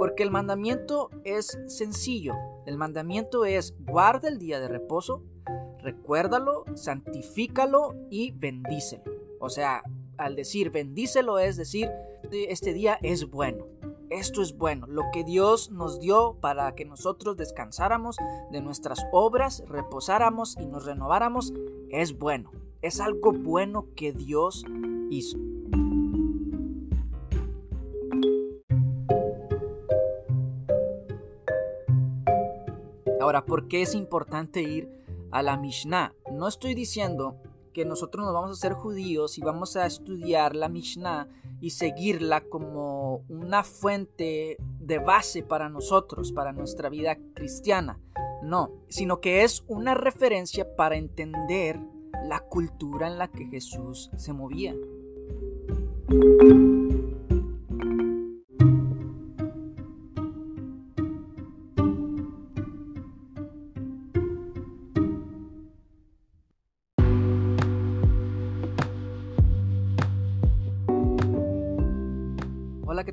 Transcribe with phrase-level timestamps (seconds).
[0.00, 2.32] Porque el mandamiento es sencillo.
[2.64, 5.22] El mandamiento es guarda el día de reposo,
[5.82, 9.04] recuérdalo, santifícalo y bendícelo.
[9.40, 9.82] O sea,
[10.16, 11.90] al decir bendícelo es decir,
[12.32, 13.66] este día es bueno.
[14.08, 18.16] Esto es bueno, lo que Dios nos dio para que nosotros descansáramos
[18.50, 21.52] de nuestras obras, reposáramos y nos renováramos,
[21.90, 22.50] es bueno.
[22.80, 24.64] Es algo bueno que Dios
[25.10, 25.36] hizo.
[33.30, 34.90] Ahora, ¿por qué es importante ir
[35.30, 36.12] a la Mishnah?
[36.32, 37.36] No estoy diciendo
[37.72, 41.28] que nosotros nos vamos a ser judíos y vamos a estudiar la Mishnah
[41.60, 48.00] y seguirla como una fuente de base para nosotros, para nuestra vida cristiana.
[48.42, 51.78] No, sino que es una referencia para entender
[52.24, 54.74] la cultura en la que Jesús se movía.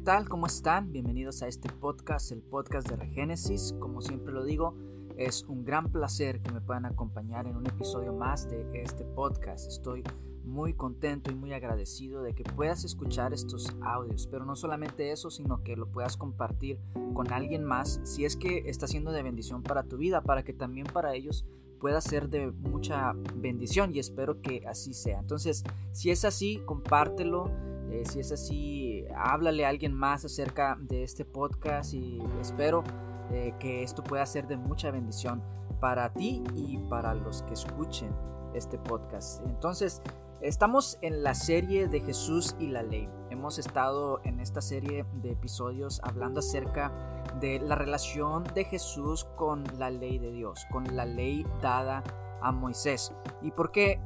[0.08, 0.30] Tal?
[0.30, 0.94] ¿Cómo están?
[0.94, 3.76] Bienvenidos a este podcast, el podcast de Regénesis.
[3.78, 4.74] Como siempre lo digo,
[5.18, 9.68] es un gran placer que me puedan acompañar en un episodio más de este podcast.
[9.68, 10.06] Estoy
[10.46, 15.30] muy contento y muy agradecido de que puedas escuchar estos audios, pero no solamente eso,
[15.30, 16.80] sino que lo puedas compartir
[17.14, 20.54] con alguien más si es que está siendo de bendición para tu vida, para que
[20.54, 21.46] también para ellos
[21.82, 25.20] pueda ser de mucha bendición y espero que así sea.
[25.20, 27.52] Entonces, si es así, compártelo
[27.92, 32.84] eh, si es así, háblale a alguien más acerca de este podcast y espero
[33.32, 35.42] eh, que esto pueda ser de mucha bendición
[35.80, 38.14] para ti y para los que escuchen
[38.54, 39.44] este podcast.
[39.46, 40.02] Entonces,
[40.42, 43.10] estamos en la serie de Jesús y la ley.
[43.30, 46.92] Hemos estado en esta serie de episodios hablando acerca
[47.40, 52.04] de la relación de Jesús con la ley de Dios, con la ley dada
[52.42, 53.14] a Moisés.
[53.42, 54.00] Y porque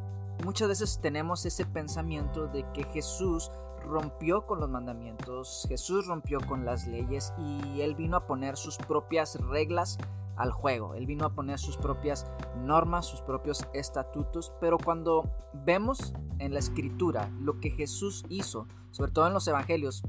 [0.44, 3.52] muchas veces tenemos ese pensamiento de que Jesús
[3.86, 8.78] rompió con los mandamientos, Jesús rompió con las leyes y él vino a poner sus
[8.78, 9.98] propias reglas
[10.38, 12.26] al juego, él vino a poner sus propias
[12.58, 19.12] normas, sus propios estatutos, pero cuando vemos en la escritura lo que Jesús hizo, sobre
[19.12, 20.04] todo en los evangelios,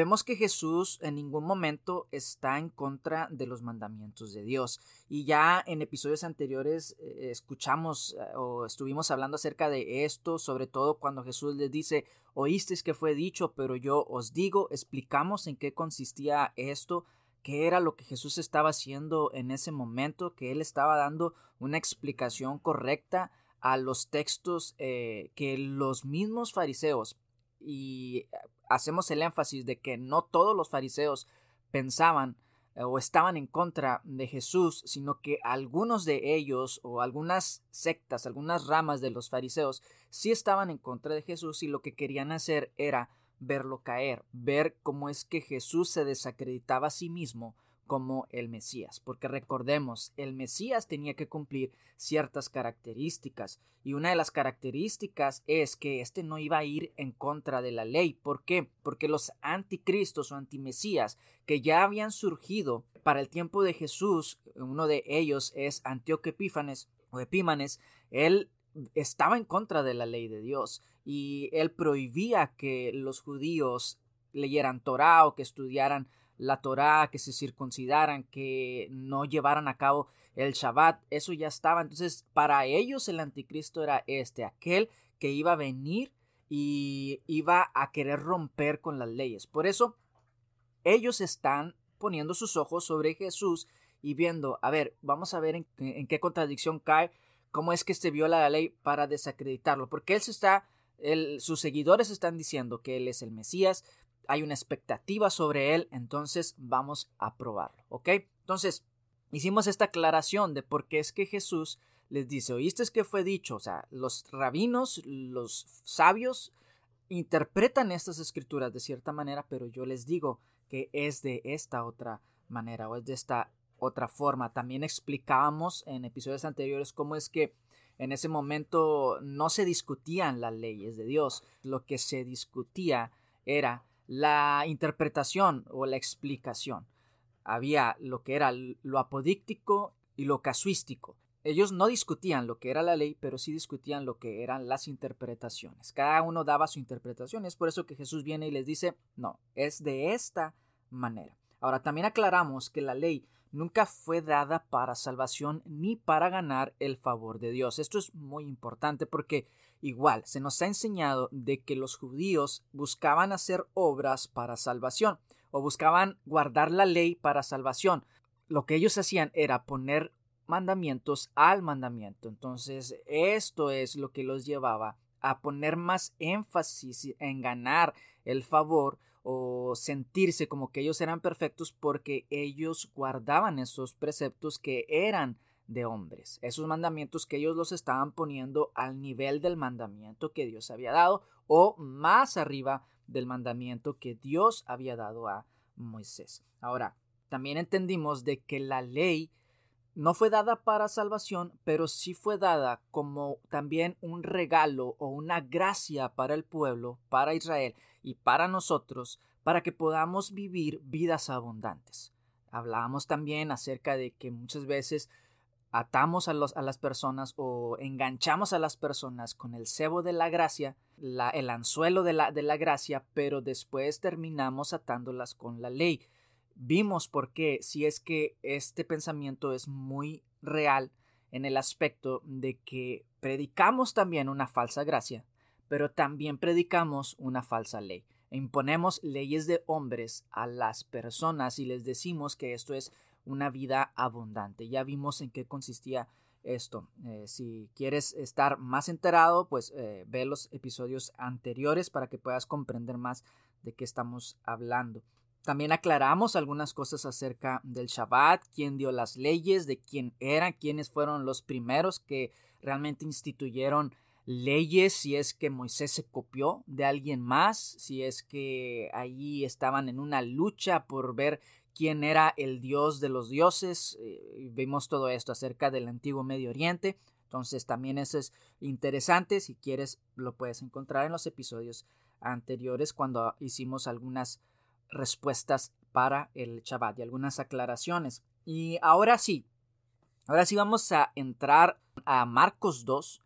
[0.00, 4.80] vemos que Jesús en ningún momento está en contra de los mandamientos de Dios.
[5.10, 10.66] Y ya en episodios anteriores eh, escuchamos eh, o estuvimos hablando acerca de esto, sobre
[10.66, 15.56] todo cuando Jesús les dice, oísteis que fue dicho, pero yo os digo, explicamos en
[15.56, 17.04] qué consistía esto,
[17.42, 21.76] qué era lo que Jesús estaba haciendo en ese momento, que él estaba dando una
[21.76, 27.18] explicación correcta a los textos eh, que los mismos fariseos
[27.60, 28.26] y
[28.68, 31.26] hacemos el énfasis de que no todos los fariseos
[31.70, 32.36] pensaban
[32.74, 38.26] eh, o estaban en contra de Jesús, sino que algunos de ellos o algunas sectas,
[38.26, 42.32] algunas ramas de los fariseos sí estaban en contra de Jesús y lo que querían
[42.32, 43.10] hacer era
[43.40, 47.54] verlo caer, ver cómo es que Jesús se desacreditaba a sí mismo
[47.90, 54.14] como el Mesías, porque recordemos, el Mesías tenía que cumplir ciertas características, y una de
[54.14, 58.14] las características es que éste no iba a ir en contra de la ley.
[58.14, 58.70] ¿Por qué?
[58.84, 64.86] Porque los anticristos o antimesías que ya habían surgido para el tiempo de Jesús, uno
[64.86, 67.80] de ellos es Antíoco Epífanes o Epímanes,
[68.12, 68.50] él
[68.94, 73.98] estaba en contra de la ley de Dios y él prohibía que los judíos
[74.32, 76.06] leyeran Torah o que estudiaran
[76.40, 81.82] la Torá, que se circuncidaran, que no llevaran a cabo el Shabbat, eso ya estaba.
[81.82, 86.12] Entonces, para ellos el anticristo era este, aquel que iba a venir
[86.48, 89.46] y iba a querer romper con las leyes.
[89.46, 89.96] Por eso,
[90.82, 93.68] ellos están poniendo sus ojos sobre Jesús
[94.00, 97.10] y viendo, a ver, vamos a ver en, qué contradicción cae,
[97.50, 100.66] cómo es que este viola la ley para desacreditarlo, porque él se está,
[101.38, 103.84] sus seguidores están diciendo que él es el Mesías,
[104.28, 108.08] hay una expectativa sobre él, entonces vamos a probarlo, ¿ok?
[108.40, 108.84] Entonces,
[109.32, 111.78] hicimos esta aclaración de por qué es que Jesús
[112.08, 116.52] les dice, oíste que fue dicho, o sea, los rabinos, los sabios,
[117.08, 122.20] interpretan estas escrituras de cierta manera, pero yo les digo que es de esta otra
[122.48, 124.52] manera o es de esta otra forma.
[124.52, 127.52] También explicábamos en episodios anteriores cómo es que
[127.98, 133.12] en ese momento no se discutían las leyes de Dios, lo que se discutía
[133.44, 136.84] era la interpretación o la explicación.
[137.44, 141.16] Había lo que era lo apodíctico y lo casuístico.
[141.44, 144.88] ellos no discutían lo que era la ley, pero sí discutían lo que eran las
[144.88, 145.92] interpretaciones.
[145.92, 147.46] Cada uno daba su interpretación.
[147.46, 150.54] Es por eso que Jesús viene y les dice, no, es de esta
[150.90, 151.38] manera.
[151.60, 156.96] Ahora, también aclaramos que la ley nunca fue dada para salvación ni para ganar el
[156.96, 157.78] favor de Dios.
[157.78, 159.46] Esto es muy importante porque
[159.80, 165.18] igual se nos ha enseñado de que los judíos buscaban hacer obras para salvación
[165.50, 168.04] o buscaban guardar la ley para salvación.
[168.48, 170.12] Lo que ellos hacían era poner
[170.46, 172.28] mandamientos al mandamiento.
[172.28, 177.94] Entonces, esto es lo que los llevaba a poner más énfasis en ganar
[178.24, 184.86] el favor o sentirse como que ellos eran perfectos porque ellos guardaban esos preceptos que
[184.88, 185.38] eran
[185.70, 190.70] de hombres, esos mandamientos que ellos los estaban poniendo al nivel del mandamiento que Dios
[190.72, 195.46] había dado o más arriba del mandamiento que Dios había dado a
[195.76, 196.42] Moisés.
[196.60, 196.96] Ahora,
[197.28, 199.30] también entendimos de que la ley
[199.94, 205.40] no fue dada para salvación, pero sí fue dada como también un regalo o una
[205.40, 212.12] gracia para el pueblo, para Israel y para nosotros, para que podamos vivir vidas abundantes.
[212.50, 215.08] Hablábamos también acerca de que muchas veces
[215.70, 220.28] atamos a, a las personas o enganchamos a las personas con el cebo de la
[220.28, 225.70] gracia, la, el anzuelo de la, de la gracia, pero después terminamos atándolas con la
[225.70, 226.00] ley
[226.60, 230.92] vimos por qué, si es que este pensamiento es muy real
[231.32, 235.24] en el aspecto de que predicamos también una falsa gracia,
[235.68, 238.04] pero también predicamos una falsa ley.
[238.30, 242.92] Imponemos leyes de hombres a las personas y les decimos que esto es
[243.24, 244.68] una vida abundante.
[244.68, 246.08] Ya vimos en qué consistía
[246.42, 246.88] esto.
[247.04, 252.46] Eh, si quieres estar más enterado, pues eh, ve los episodios anteriores para que puedas
[252.46, 253.24] comprender más
[253.62, 255.02] de qué estamos hablando.
[255.42, 260.90] También aclaramos algunas cosas acerca del Shabbat, quién dio las leyes, de quién eran, quiénes
[260.90, 263.94] fueron los primeros que realmente instituyeron
[264.26, 269.88] leyes, si es que Moisés se copió de alguien más, si es que allí estaban
[269.88, 271.40] en una lucha por ver
[271.80, 273.96] quién era el dios de los dioses.
[274.02, 276.98] Eh, vimos todo esto acerca del antiguo Medio Oriente.
[277.24, 279.40] Entonces también eso es interesante.
[279.40, 281.86] Si quieres lo puedes encontrar en los episodios
[282.20, 284.42] anteriores cuando hicimos algunas
[284.90, 288.22] respuestas para el Shabbat y algunas aclaraciones.
[288.44, 289.46] Y ahora sí,
[290.26, 293.22] ahora sí vamos a entrar a Marcos 2.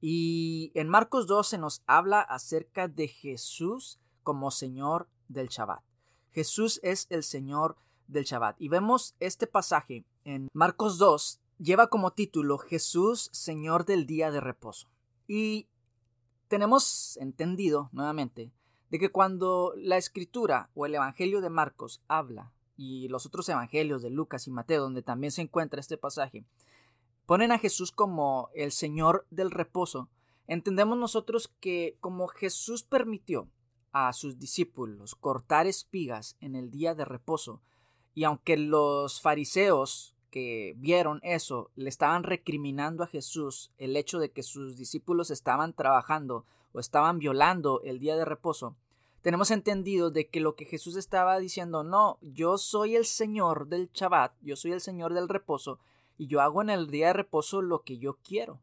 [0.00, 5.82] Y en Marcos 2 se nos habla acerca de Jesús como Señor del Shabbat.
[6.30, 7.76] Jesús es el Señor
[8.08, 8.60] del Shabbat.
[8.60, 14.40] Y vemos este pasaje en Marcos 2, lleva como título Jesús, Señor del día de
[14.40, 14.88] reposo.
[15.26, 15.68] Y
[16.48, 18.52] tenemos entendido nuevamente
[18.90, 24.02] de que cuando la escritura o el Evangelio de Marcos habla y los otros evangelios
[24.02, 26.44] de Lucas y Mateo, donde también se encuentra este pasaje,
[27.26, 30.08] ponen a Jesús como el Señor del reposo,
[30.46, 33.48] entendemos nosotros que como Jesús permitió
[33.92, 37.62] a sus discípulos cortar espigas en el día de reposo,
[38.16, 44.32] y aunque los fariseos que vieron eso le estaban recriminando a Jesús el hecho de
[44.32, 48.74] que sus discípulos estaban trabajando o estaban violando el día de reposo,
[49.20, 53.90] tenemos entendido de que lo que Jesús estaba diciendo, no, yo soy el Señor del
[53.92, 55.78] Shabbat, yo soy el Señor del reposo,
[56.16, 58.60] y yo hago en el día de reposo lo que yo quiero.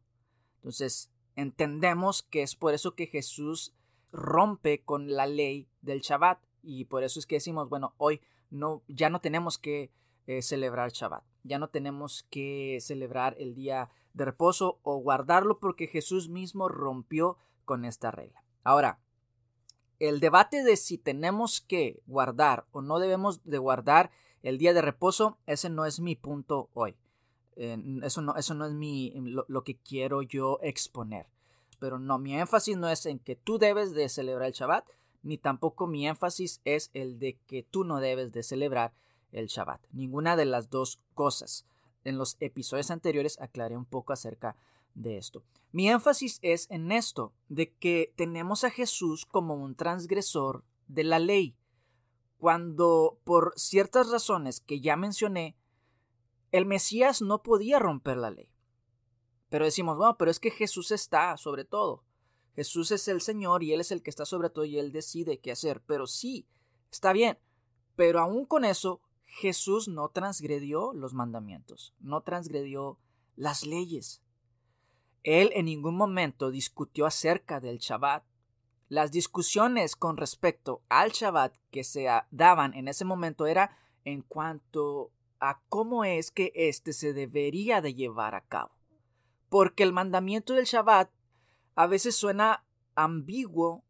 [0.56, 3.72] Entonces, entendemos que es por eso que Jesús
[4.10, 8.20] rompe con la ley del Shabbat, y por eso es que decimos, bueno, hoy
[8.88, 9.90] ya no tenemos que
[10.26, 15.86] eh, celebrar Shabbat, ya no tenemos que celebrar el día de reposo o guardarlo porque
[15.86, 18.42] Jesús mismo rompió con esta regla.
[18.62, 19.00] Ahora,
[19.98, 24.10] el debate de si tenemos que guardar o no debemos de guardar
[24.42, 26.96] el día de reposo, ese no es mi punto hoy.
[27.56, 31.26] Eh, eso, no, es lo, que quiero yo exponer.
[31.78, 34.86] Pero no, mi énfasis no es en que tú debes de celebrar el Shabbat,
[35.24, 38.94] ni tampoco mi énfasis es el de que tú no debes de celebrar
[39.32, 39.80] el Shabbat.
[39.90, 41.66] Ninguna de las dos cosas.
[42.04, 44.56] En los episodios anteriores aclaré un poco acerca
[44.94, 45.42] de esto.
[45.72, 51.18] Mi énfasis es en esto, de que tenemos a Jesús como un transgresor de la
[51.18, 51.56] ley,
[52.38, 55.56] cuando por ciertas razones que ya mencioné,
[56.52, 58.50] el Mesías no podía romper la ley.
[59.48, 62.04] Pero decimos, bueno, pero es que Jesús está sobre todo.
[62.54, 65.38] Jesús es el Señor y Él es el que está sobre todo y Él decide
[65.38, 65.82] qué hacer.
[65.86, 66.46] Pero sí,
[66.90, 67.38] está bien.
[67.96, 72.98] Pero aún con eso, Jesús no transgredió los mandamientos, no transgredió
[73.36, 74.22] las leyes.
[75.22, 78.24] Él en ningún momento discutió acerca del Shabbat.
[78.88, 85.10] Las discusiones con respecto al Shabbat que se daban en ese momento era en cuanto
[85.40, 88.70] a cómo es que éste se debería de llevar a cabo.
[89.48, 91.10] porque el mandamiento del Shabbat
[91.74, 92.64] a veces suena
[92.94, 93.84] ambiguo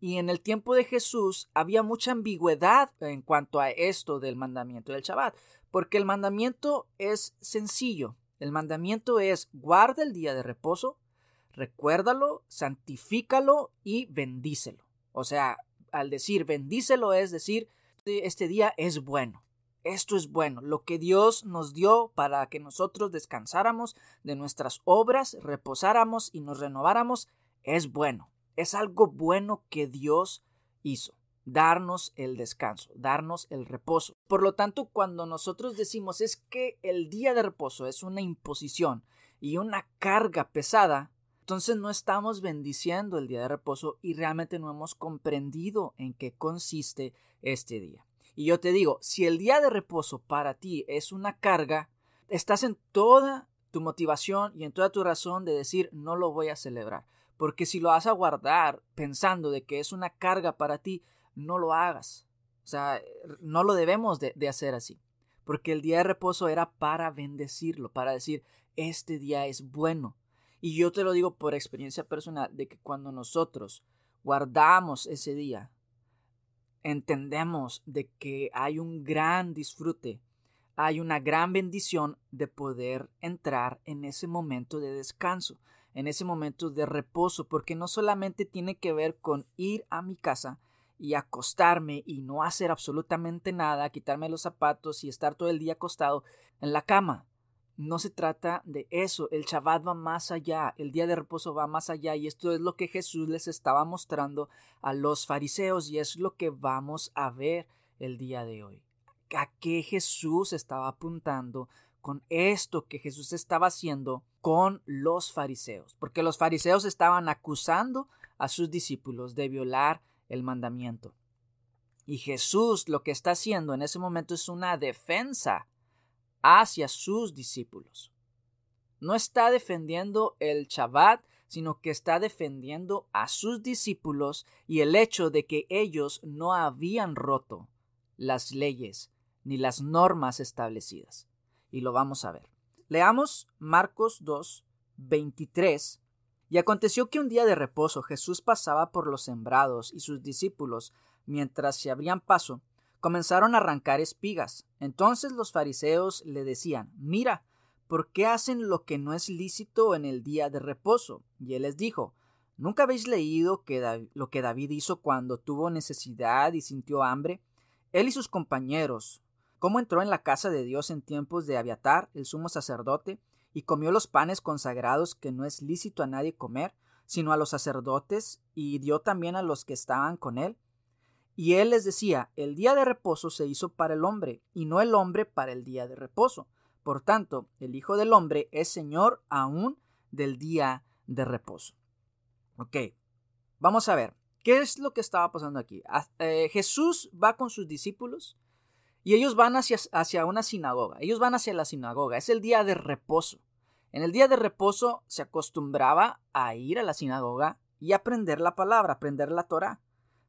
[0.00, 4.92] y en el tiempo de Jesús había mucha ambigüedad en cuanto a esto del mandamiento
[4.92, 5.36] del Shabbat,
[5.70, 8.16] porque el mandamiento es sencillo.
[8.40, 10.98] El mandamiento es guarda el día de reposo,
[11.52, 14.84] recuérdalo, santifícalo y bendícelo.
[15.12, 15.58] O sea,
[15.92, 17.68] al decir bendícelo es decir,
[18.04, 19.44] este día es bueno.
[19.84, 25.36] Esto es bueno, lo que Dios nos dio para que nosotros descansáramos de nuestras obras,
[25.40, 27.28] reposáramos y nos renováramos,
[27.64, 28.30] es bueno.
[28.54, 30.44] Es algo bueno que Dios
[30.82, 34.16] hizo, darnos el descanso, darnos el reposo.
[34.28, 39.04] Por lo tanto, cuando nosotros decimos es que el día de reposo es una imposición
[39.40, 41.10] y una carga pesada,
[41.40, 46.32] entonces no estamos bendiciendo el día de reposo y realmente no hemos comprendido en qué
[46.32, 48.06] consiste este día.
[48.34, 51.90] Y yo te digo, si el día de reposo para ti es una carga,
[52.28, 56.48] estás en toda tu motivación y en toda tu razón de decir no lo voy
[56.48, 57.04] a celebrar.
[57.36, 61.02] Porque si lo vas a guardar pensando de que es una carga para ti,
[61.34, 62.26] no lo hagas.
[62.64, 63.02] O sea,
[63.40, 65.00] no lo debemos de, de hacer así.
[65.44, 68.44] Porque el día de reposo era para bendecirlo, para decir,
[68.76, 70.16] este día es bueno,
[70.64, 73.82] y yo te lo digo por experiencia personal, de que cuando nosotros
[74.22, 75.72] guardamos ese día,
[76.82, 80.20] entendemos de que hay un gran disfrute,
[80.76, 85.58] hay una gran bendición de poder entrar en ese momento de descanso,
[85.94, 90.16] en ese momento de reposo, porque no solamente tiene que ver con ir a mi
[90.16, 90.58] casa
[90.98, 95.74] y acostarme y no hacer absolutamente nada, quitarme los zapatos y estar todo el día
[95.74, 96.24] acostado
[96.60, 97.26] en la cama.
[97.82, 101.66] No se trata de eso, el Shabbat va más allá, el día de reposo va
[101.66, 104.48] más allá y esto es lo que Jesús les estaba mostrando
[104.82, 107.66] a los fariseos y es lo que vamos a ver
[107.98, 108.84] el día de hoy.
[109.36, 111.68] ¿A qué Jesús estaba apuntando
[112.00, 115.96] con esto que Jesús estaba haciendo con los fariseos?
[115.98, 118.06] Porque los fariseos estaban acusando
[118.38, 121.14] a sus discípulos de violar el mandamiento.
[122.06, 125.66] Y Jesús lo que está haciendo en ese momento es una defensa
[126.42, 128.12] hacia sus discípulos.
[129.00, 135.30] No está defendiendo el Shabbat, sino que está defendiendo a sus discípulos y el hecho
[135.30, 137.68] de que ellos no habían roto
[138.16, 139.10] las leyes
[139.44, 141.28] ni las normas establecidas.
[141.70, 142.48] Y lo vamos a ver.
[142.88, 144.64] Leamos Marcos 2,
[144.96, 146.00] 23.
[146.48, 150.92] Y aconteció que un día de reposo Jesús pasaba por los sembrados y sus discípulos,
[151.26, 152.60] mientras se abrían paso,
[153.02, 154.64] comenzaron a arrancar espigas.
[154.78, 157.44] Entonces los fariseos le decían, mira,
[157.88, 161.24] ¿por qué hacen lo que no es lícito en el día de reposo?
[161.40, 162.14] Y él les dijo,
[162.56, 167.42] ¿nunca habéis leído que lo que David hizo cuando tuvo necesidad y sintió hambre?
[167.90, 169.20] Él y sus compañeros,
[169.58, 173.18] cómo entró en la casa de Dios en tiempos de Abiatar, el sumo sacerdote,
[173.52, 176.72] y comió los panes consagrados que no es lícito a nadie comer,
[177.04, 180.56] sino a los sacerdotes, y dio también a los que estaban con él.
[181.34, 184.80] Y él les decía, el día de reposo se hizo para el hombre, y no
[184.80, 186.46] el hombre para el día de reposo.
[186.82, 189.78] Por tanto, el Hijo del Hombre es Señor aún
[190.10, 191.74] del día de reposo.
[192.56, 192.76] Ok,
[193.58, 195.82] vamos a ver, ¿qué es lo que estaba pasando aquí?
[196.18, 198.36] Eh, Jesús va con sus discípulos
[199.04, 202.64] y ellos van hacia, hacia una sinagoga, ellos van hacia la sinagoga, es el día
[202.64, 203.38] de reposo.
[203.92, 208.54] En el día de reposo se acostumbraba a ir a la sinagoga y aprender la
[208.54, 209.80] palabra, aprender la Torah.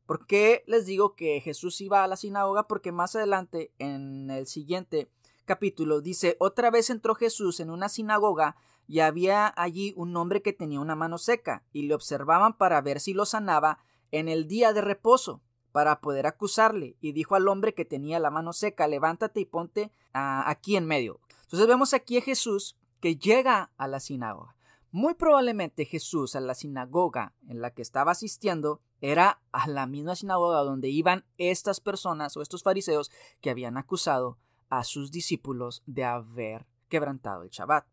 [0.06, 2.68] ¿Por qué les digo que Jesús iba a la sinagoga?
[2.68, 5.10] Porque más adelante, en el siguiente
[5.46, 8.56] capítulo, dice, otra vez entró Jesús en una sinagoga
[8.88, 13.00] y había allí un hombre que tenía una mano seca, y le observaban para ver
[13.00, 13.80] si lo sanaba
[14.12, 15.42] en el día de reposo,
[15.72, 19.92] para poder acusarle, y dijo al hombre que tenía la mano seca, levántate y ponte
[20.14, 21.20] ah, aquí en medio.
[21.44, 24.56] Entonces vemos aquí a Jesús que llega a la sinagoga.
[24.94, 30.16] Muy probablemente Jesús a la sinagoga en la que estaba asistiendo era a la misma
[30.16, 33.10] sinagoga donde iban estas personas o estos fariseos
[33.42, 34.38] que habían acusado
[34.70, 37.88] a sus discípulos de haber quebrantado el Shabbat.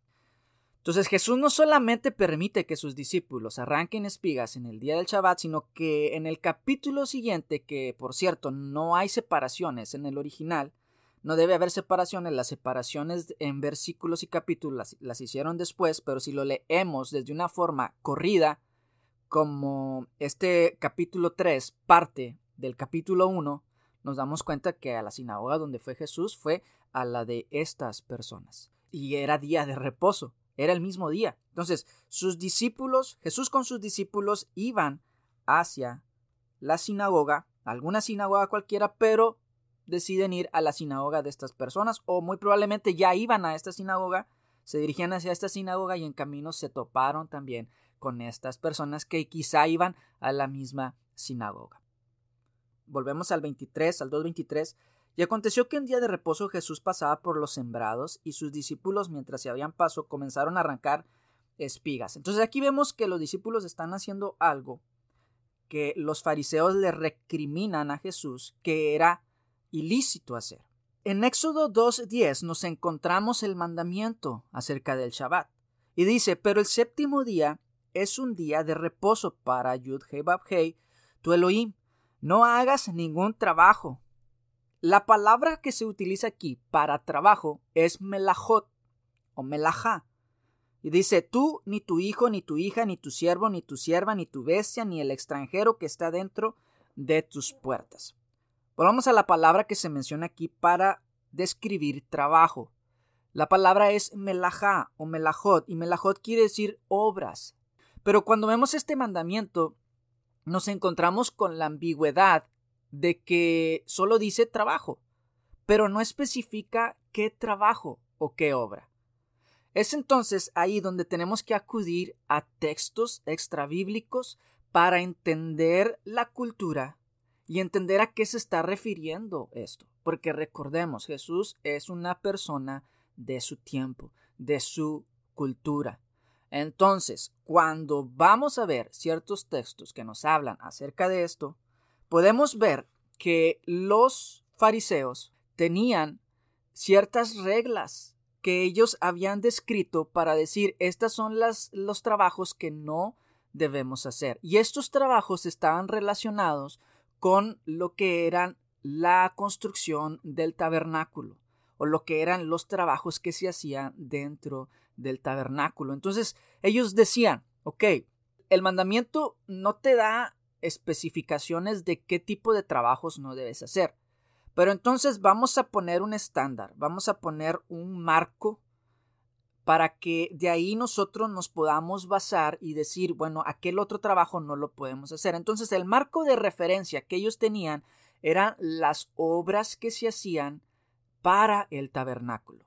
[0.77, 5.39] Entonces Jesús no solamente permite que sus discípulos arranquen espigas en el día del Shabbat,
[5.39, 10.75] sino que en el capítulo siguiente, que por cierto no hay separaciones en el original,
[11.23, 16.33] no debe haber separaciones, las separaciones en versículos y capítulos las, hicieron después, pero si
[16.33, 18.61] lo leemos desde una forma corrida,
[19.29, 23.63] como este capítulo 3 parte del capítulo 1,
[24.03, 26.63] nos damos cuenta que a la sinagoga donde fue Jesús fue
[26.93, 28.73] a la de estas personas.
[28.91, 31.37] Y era día de reposo, era el mismo día.
[31.51, 35.01] Entonces, sus discípulos, Jesús con sus discípulos iban
[35.47, 36.03] hacia
[36.59, 39.39] la sinagoga, alguna sinagoga cualquiera, pero
[39.91, 43.73] deciden ir a la sinagoga de estas personas o muy probablemente ya iban a esta
[43.73, 44.27] sinagoga
[44.71, 47.69] se dirigían hacia esta sinagoga y en camino se toparon también
[47.99, 51.83] con estas personas que quizá iban a la misma sinagoga.
[52.87, 54.77] Volvemos al 23, al 2.23.
[55.17, 59.11] Y aconteció que en día de reposo Jesús pasaba por los sembrados y sus discípulos
[59.11, 61.05] mientras se habían paso comenzaron a arrancar
[61.59, 62.15] espigas.
[62.15, 64.81] Entonces aquí vemos que los discípulos están haciendo algo
[65.69, 69.25] que los fariseos le recriminan a Jesús que era
[69.71, 70.65] ilícito hacer.
[71.03, 75.49] En Éxodo 2.10 nos encontramos el mandamiento acerca del Shabbat.
[75.97, 77.59] Y dice, pero el séptimo día
[77.95, 80.77] es un día de reposo para Yud Hei Bab Hei,
[81.23, 81.73] tu Elohim.
[82.21, 84.01] No hagas ningún trabajo.
[84.81, 88.69] La palabra que se utiliza aquí para trabajo es melajot
[89.35, 90.05] o melajá.
[90.83, 94.15] Y dice, tú, ni tu hijo, ni tu hija, ni tu siervo, ni tu sierva,
[94.15, 96.57] ni tu bestia, ni el extranjero que está dentro
[96.97, 98.17] de tus puertas.
[98.81, 102.73] Volvamos a la palabra que se menciona aquí para describir trabajo.
[103.35, 107.55] La palabra es melajá o melajot, y melajot quiere decir obras.
[108.03, 109.77] Pero cuando vemos este mandamiento,
[110.47, 112.49] nos encontramos con la ambigüedad
[112.91, 114.99] de que solo dice trabajo,
[115.67, 118.89] pero no especifica qué trabajo o qué obra.
[119.75, 124.39] Es entonces ahí donde tenemos que acudir a textos extrabíblicos
[124.73, 126.97] para entender la cultura
[127.51, 129.85] y entender a qué se está refiriendo esto.
[130.05, 132.85] Porque recordemos, Jesús es una persona
[133.17, 135.05] de su tiempo, de su
[135.35, 135.99] cultura.
[136.53, 141.57] Entonces, cuando vamos a ver ciertos textos que nos hablan acerca de esto,
[142.09, 142.87] podemos ver
[143.19, 146.21] que los fariseos tenían
[146.73, 153.17] ciertas reglas que ellos habían descrito para decir estas son las, los trabajos que no
[153.53, 154.39] debemos hacer.
[154.41, 156.79] Y estos trabajos estaban relacionados
[157.21, 161.37] con lo que eran la construcción del tabernáculo
[161.77, 165.93] o lo que eran los trabajos que se hacían dentro del tabernáculo.
[165.93, 167.85] Entonces ellos decían, ok,
[168.49, 173.95] el mandamiento no te da especificaciones de qué tipo de trabajos no debes hacer.
[174.55, 178.61] Pero entonces vamos a poner un estándar, vamos a poner un marco
[179.71, 184.57] para que de ahí nosotros nos podamos basar y decir, bueno, aquel otro trabajo no
[184.57, 185.37] lo podemos hacer.
[185.37, 187.85] Entonces el marco de referencia que ellos tenían
[188.21, 190.61] eran las obras que se hacían
[191.23, 192.65] para el tabernáculo.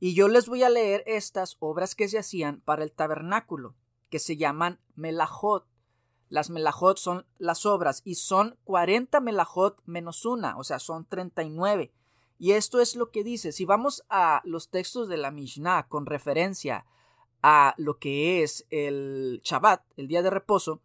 [0.00, 3.74] Y yo les voy a leer estas obras que se hacían para el tabernáculo,
[4.08, 5.66] que se llaman melajot.
[6.30, 11.92] Las melajot son las obras y son 40 melajot menos una, o sea, son 39.
[12.38, 13.52] Y esto es lo que dice.
[13.52, 16.84] Si vamos a los textos de la Mishnah con referencia
[17.42, 20.80] a lo que es el Shabbat, el día de reposo,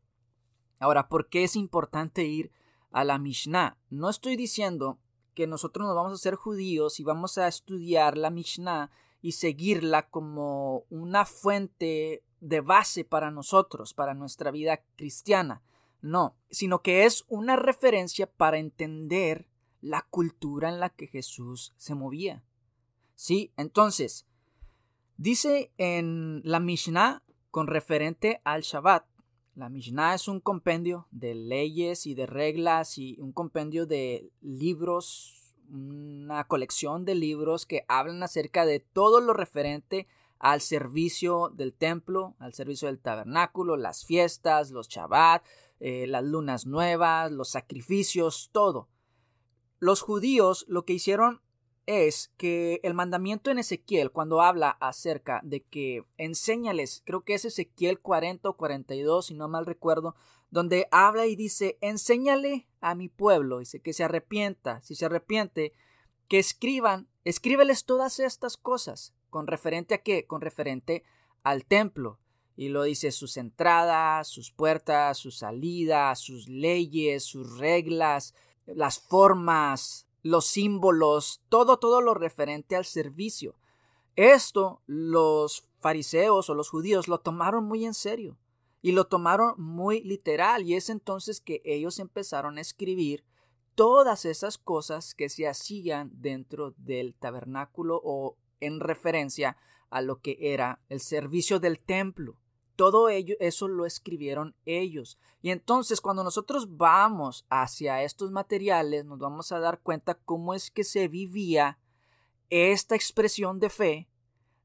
[0.80, 2.52] ahora, ¿por qué es importante ir
[2.92, 3.78] a la Mishnah?
[3.90, 5.00] No estoy diciendo
[5.34, 10.10] que nosotros nos vamos a ser judíos y vamos a estudiar la Mishnah y seguirla
[10.10, 15.62] como una fuente de base para nosotros, para nuestra vida cristiana.
[16.02, 19.49] No, sino que es una referencia para entender
[19.82, 22.44] la cultura en la que Jesús se movía.
[23.16, 24.26] Sí, entonces,
[25.18, 29.06] dice en la Mishnah con referente al Shabbat.
[29.56, 35.54] La Mishnah es un compendio de leyes y de reglas y un compendio de libros,
[35.70, 40.08] una colección de libros que hablan acerca de todo lo referente
[40.40, 45.44] al servicio del templo, al servicio del tabernáculo, las fiestas, los Shabbat,
[45.82, 48.88] eh, las lunas nuevas, los sacrificios, todo.
[49.80, 51.42] Los judíos lo que hicieron
[51.86, 57.46] es que el mandamiento en Ezequiel, cuando habla acerca de que enséñales, creo que es
[57.46, 60.16] Ezequiel 40 o 42, si no mal recuerdo,
[60.52, 65.74] donde habla y dice, enséñale a mi pueblo, dice que se arrepienta, si se arrepiente,
[66.28, 70.26] que escriban, escríbeles todas estas cosas, ¿Con referente a qué?
[70.26, 71.04] Con referente
[71.44, 72.20] al templo.
[72.56, 78.34] Y lo dice sus entradas, sus puertas, sus salidas, sus leyes, sus reglas,
[78.76, 83.56] las formas, los símbolos, todo, todo lo referente al servicio.
[84.16, 88.38] Esto los fariseos o los judíos lo tomaron muy en serio
[88.82, 93.24] y lo tomaron muy literal y es entonces que ellos empezaron a escribir
[93.76, 99.58] todas esas cosas que se hacían dentro del tabernáculo o en referencia
[99.90, 102.36] a lo que era el servicio del templo.
[102.80, 105.20] Todo ello, eso lo escribieron ellos.
[105.42, 110.72] Y entonces cuando nosotros vamos hacia estos materiales, nos vamos a dar cuenta cómo es
[110.72, 111.78] que se vivía
[112.50, 114.08] esta expresión de fe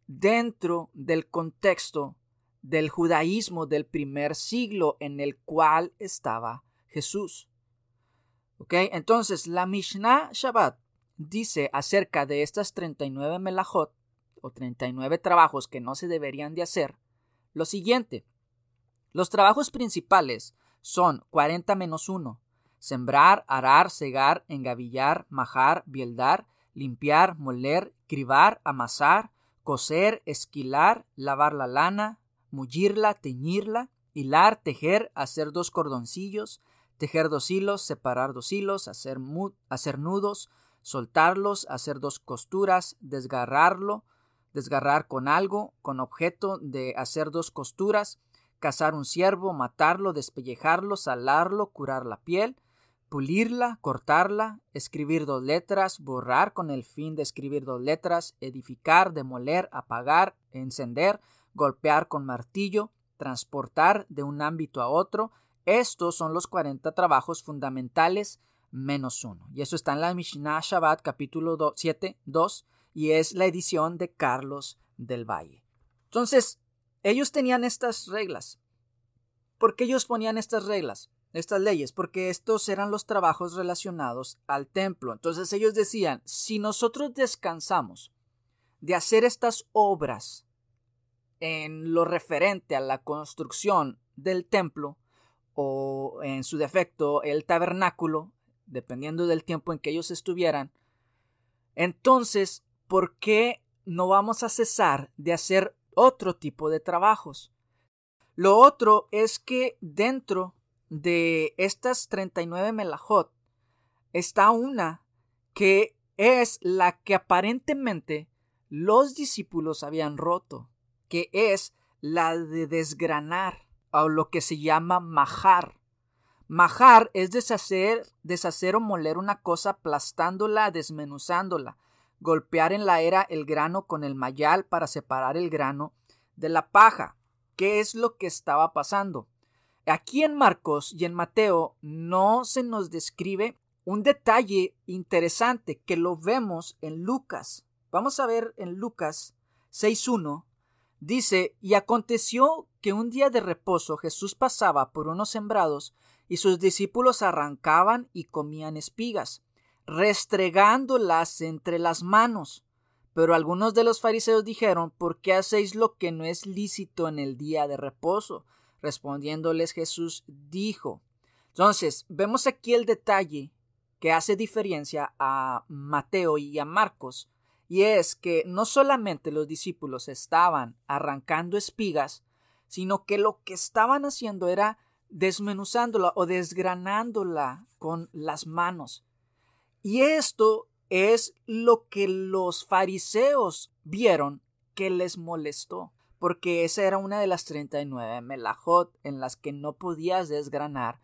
[0.06, 2.14] dentro del contexto
[2.62, 7.48] del judaísmo del primer siglo en el cual estaba Jesús.
[8.58, 8.74] ¿Ok?
[8.92, 10.78] Entonces, la Mishnah Shabbat
[11.16, 13.92] dice acerca de estas 39 melajot
[14.40, 16.94] o 39 trabajos que no se deberían de hacer,
[17.54, 18.26] lo siguiente.
[19.12, 22.40] Los trabajos principales son 40 menos 1.
[22.78, 29.30] Sembrar, arar, segar, engavillar, majar, bieldar, limpiar, moler, cribar, amasar,
[29.62, 36.60] coser, esquilar, lavar la lana, mullirla, teñirla, hilar, tejer, hacer dos cordoncillos,
[36.98, 39.18] tejer dos hilos, separar dos hilos, hacer,
[39.68, 40.50] hacer nudos,
[40.82, 44.04] soltarlos, hacer dos costuras, desgarrarlo,
[44.54, 48.18] desgarrar con algo, con objeto de hacer dos costuras,
[48.60, 52.56] cazar un ciervo, matarlo, despellejarlo, salarlo, curar la piel,
[53.10, 59.68] pulirla, cortarla, escribir dos letras, borrar con el fin de escribir dos letras, edificar, demoler,
[59.72, 61.20] apagar, encender,
[61.52, 65.32] golpear con martillo, transportar de un ámbito a otro.
[65.66, 68.40] Estos son los 40 trabajos fundamentales
[68.70, 69.46] menos uno.
[69.52, 74.10] Y eso está en la Mishnah Shabbat capítulo 7, 2 y es la edición de
[74.10, 75.64] Carlos del Valle.
[76.04, 76.60] Entonces,
[77.02, 78.60] ellos tenían estas reglas.
[79.58, 81.10] ¿Por qué ellos ponían estas reglas?
[81.32, 85.12] Estas leyes, porque estos eran los trabajos relacionados al templo.
[85.12, 88.12] Entonces ellos decían, si nosotros descansamos
[88.80, 90.46] de hacer estas obras
[91.40, 94.96] en lo referente a la construcción del templo,
[95.54, 98.32] o en su defecto el tabernáculo,
[98.66, 100.72] dependiendo del tiempo en que ellos estuvieran,
[101.76, 107.52] entonces, ¿por qué no vamos a cesar de hacer otro tipo de trabajos?
[108.36, 110.54] Lo otro es que dentro
[110.88, 113.32] de estas 39 melajot
[114.12, 115.02] está una
[115.52, 118.28] que es la que aparentemente
[118.68, 120.68] los discípulos habían roto,
[121.08, 125.78] que es la de desgranar, o lo que se llama majar.
[126.48, 131.78] Majar es deshacer, deshacer o moler una cosa aplastándola, desmenuzándola,
[132.20, 135.92] golpear en la era el grano con el mayal para separar el grano
[136.36, 137.16] de la paja.
[137.56, 139.28] ¿Qué es lo que estaba pasando?
[139.86, 146.16] Aquí en Marcos y en Mateo no se nos describe un detalle interesante que lo
[146.16, 147.66] vemos en Lucas.
[147.90, 149.34] Vamos a ver en Lucas
[149.72, 150.44] 6.1.
[151.00, 155.94] Dice, y aconteció que un día de reposo Jesús pasaba por unos sembrados
[156.28, 159.42] y sus discípulos arrancaban y comían espigas,
[159.86, 162.64] restregándolas entre las manos.
[163.12, 167.18] Pero algunos de los fariseos dijeron, ¿por qué hacéis lo que no es lícito en
[167.18, 168.44] el día de reposo?
[168.82, 171.00] Respondiéndoles Jesús dijo.
[171.48, 173.52] Entonces, vemos aquí el detalle
[174.00, 177.30] que hace diferencia a Mateo y a Marcos,
[177.68, 182.22] y es que no solamente los discípulos estaban arrancando espigas,
[182.66, 189.04] sino que lo que estaban haciendo era desmenuzándola o desgranándola con las manos.
[189.84, 194.40] Y esto es lo que los fariseos vieron
[194.74, 199.74] que les molestó, porque esa era una de las 39 melajot en las que no
[199.74, 201.00] podías desgranar.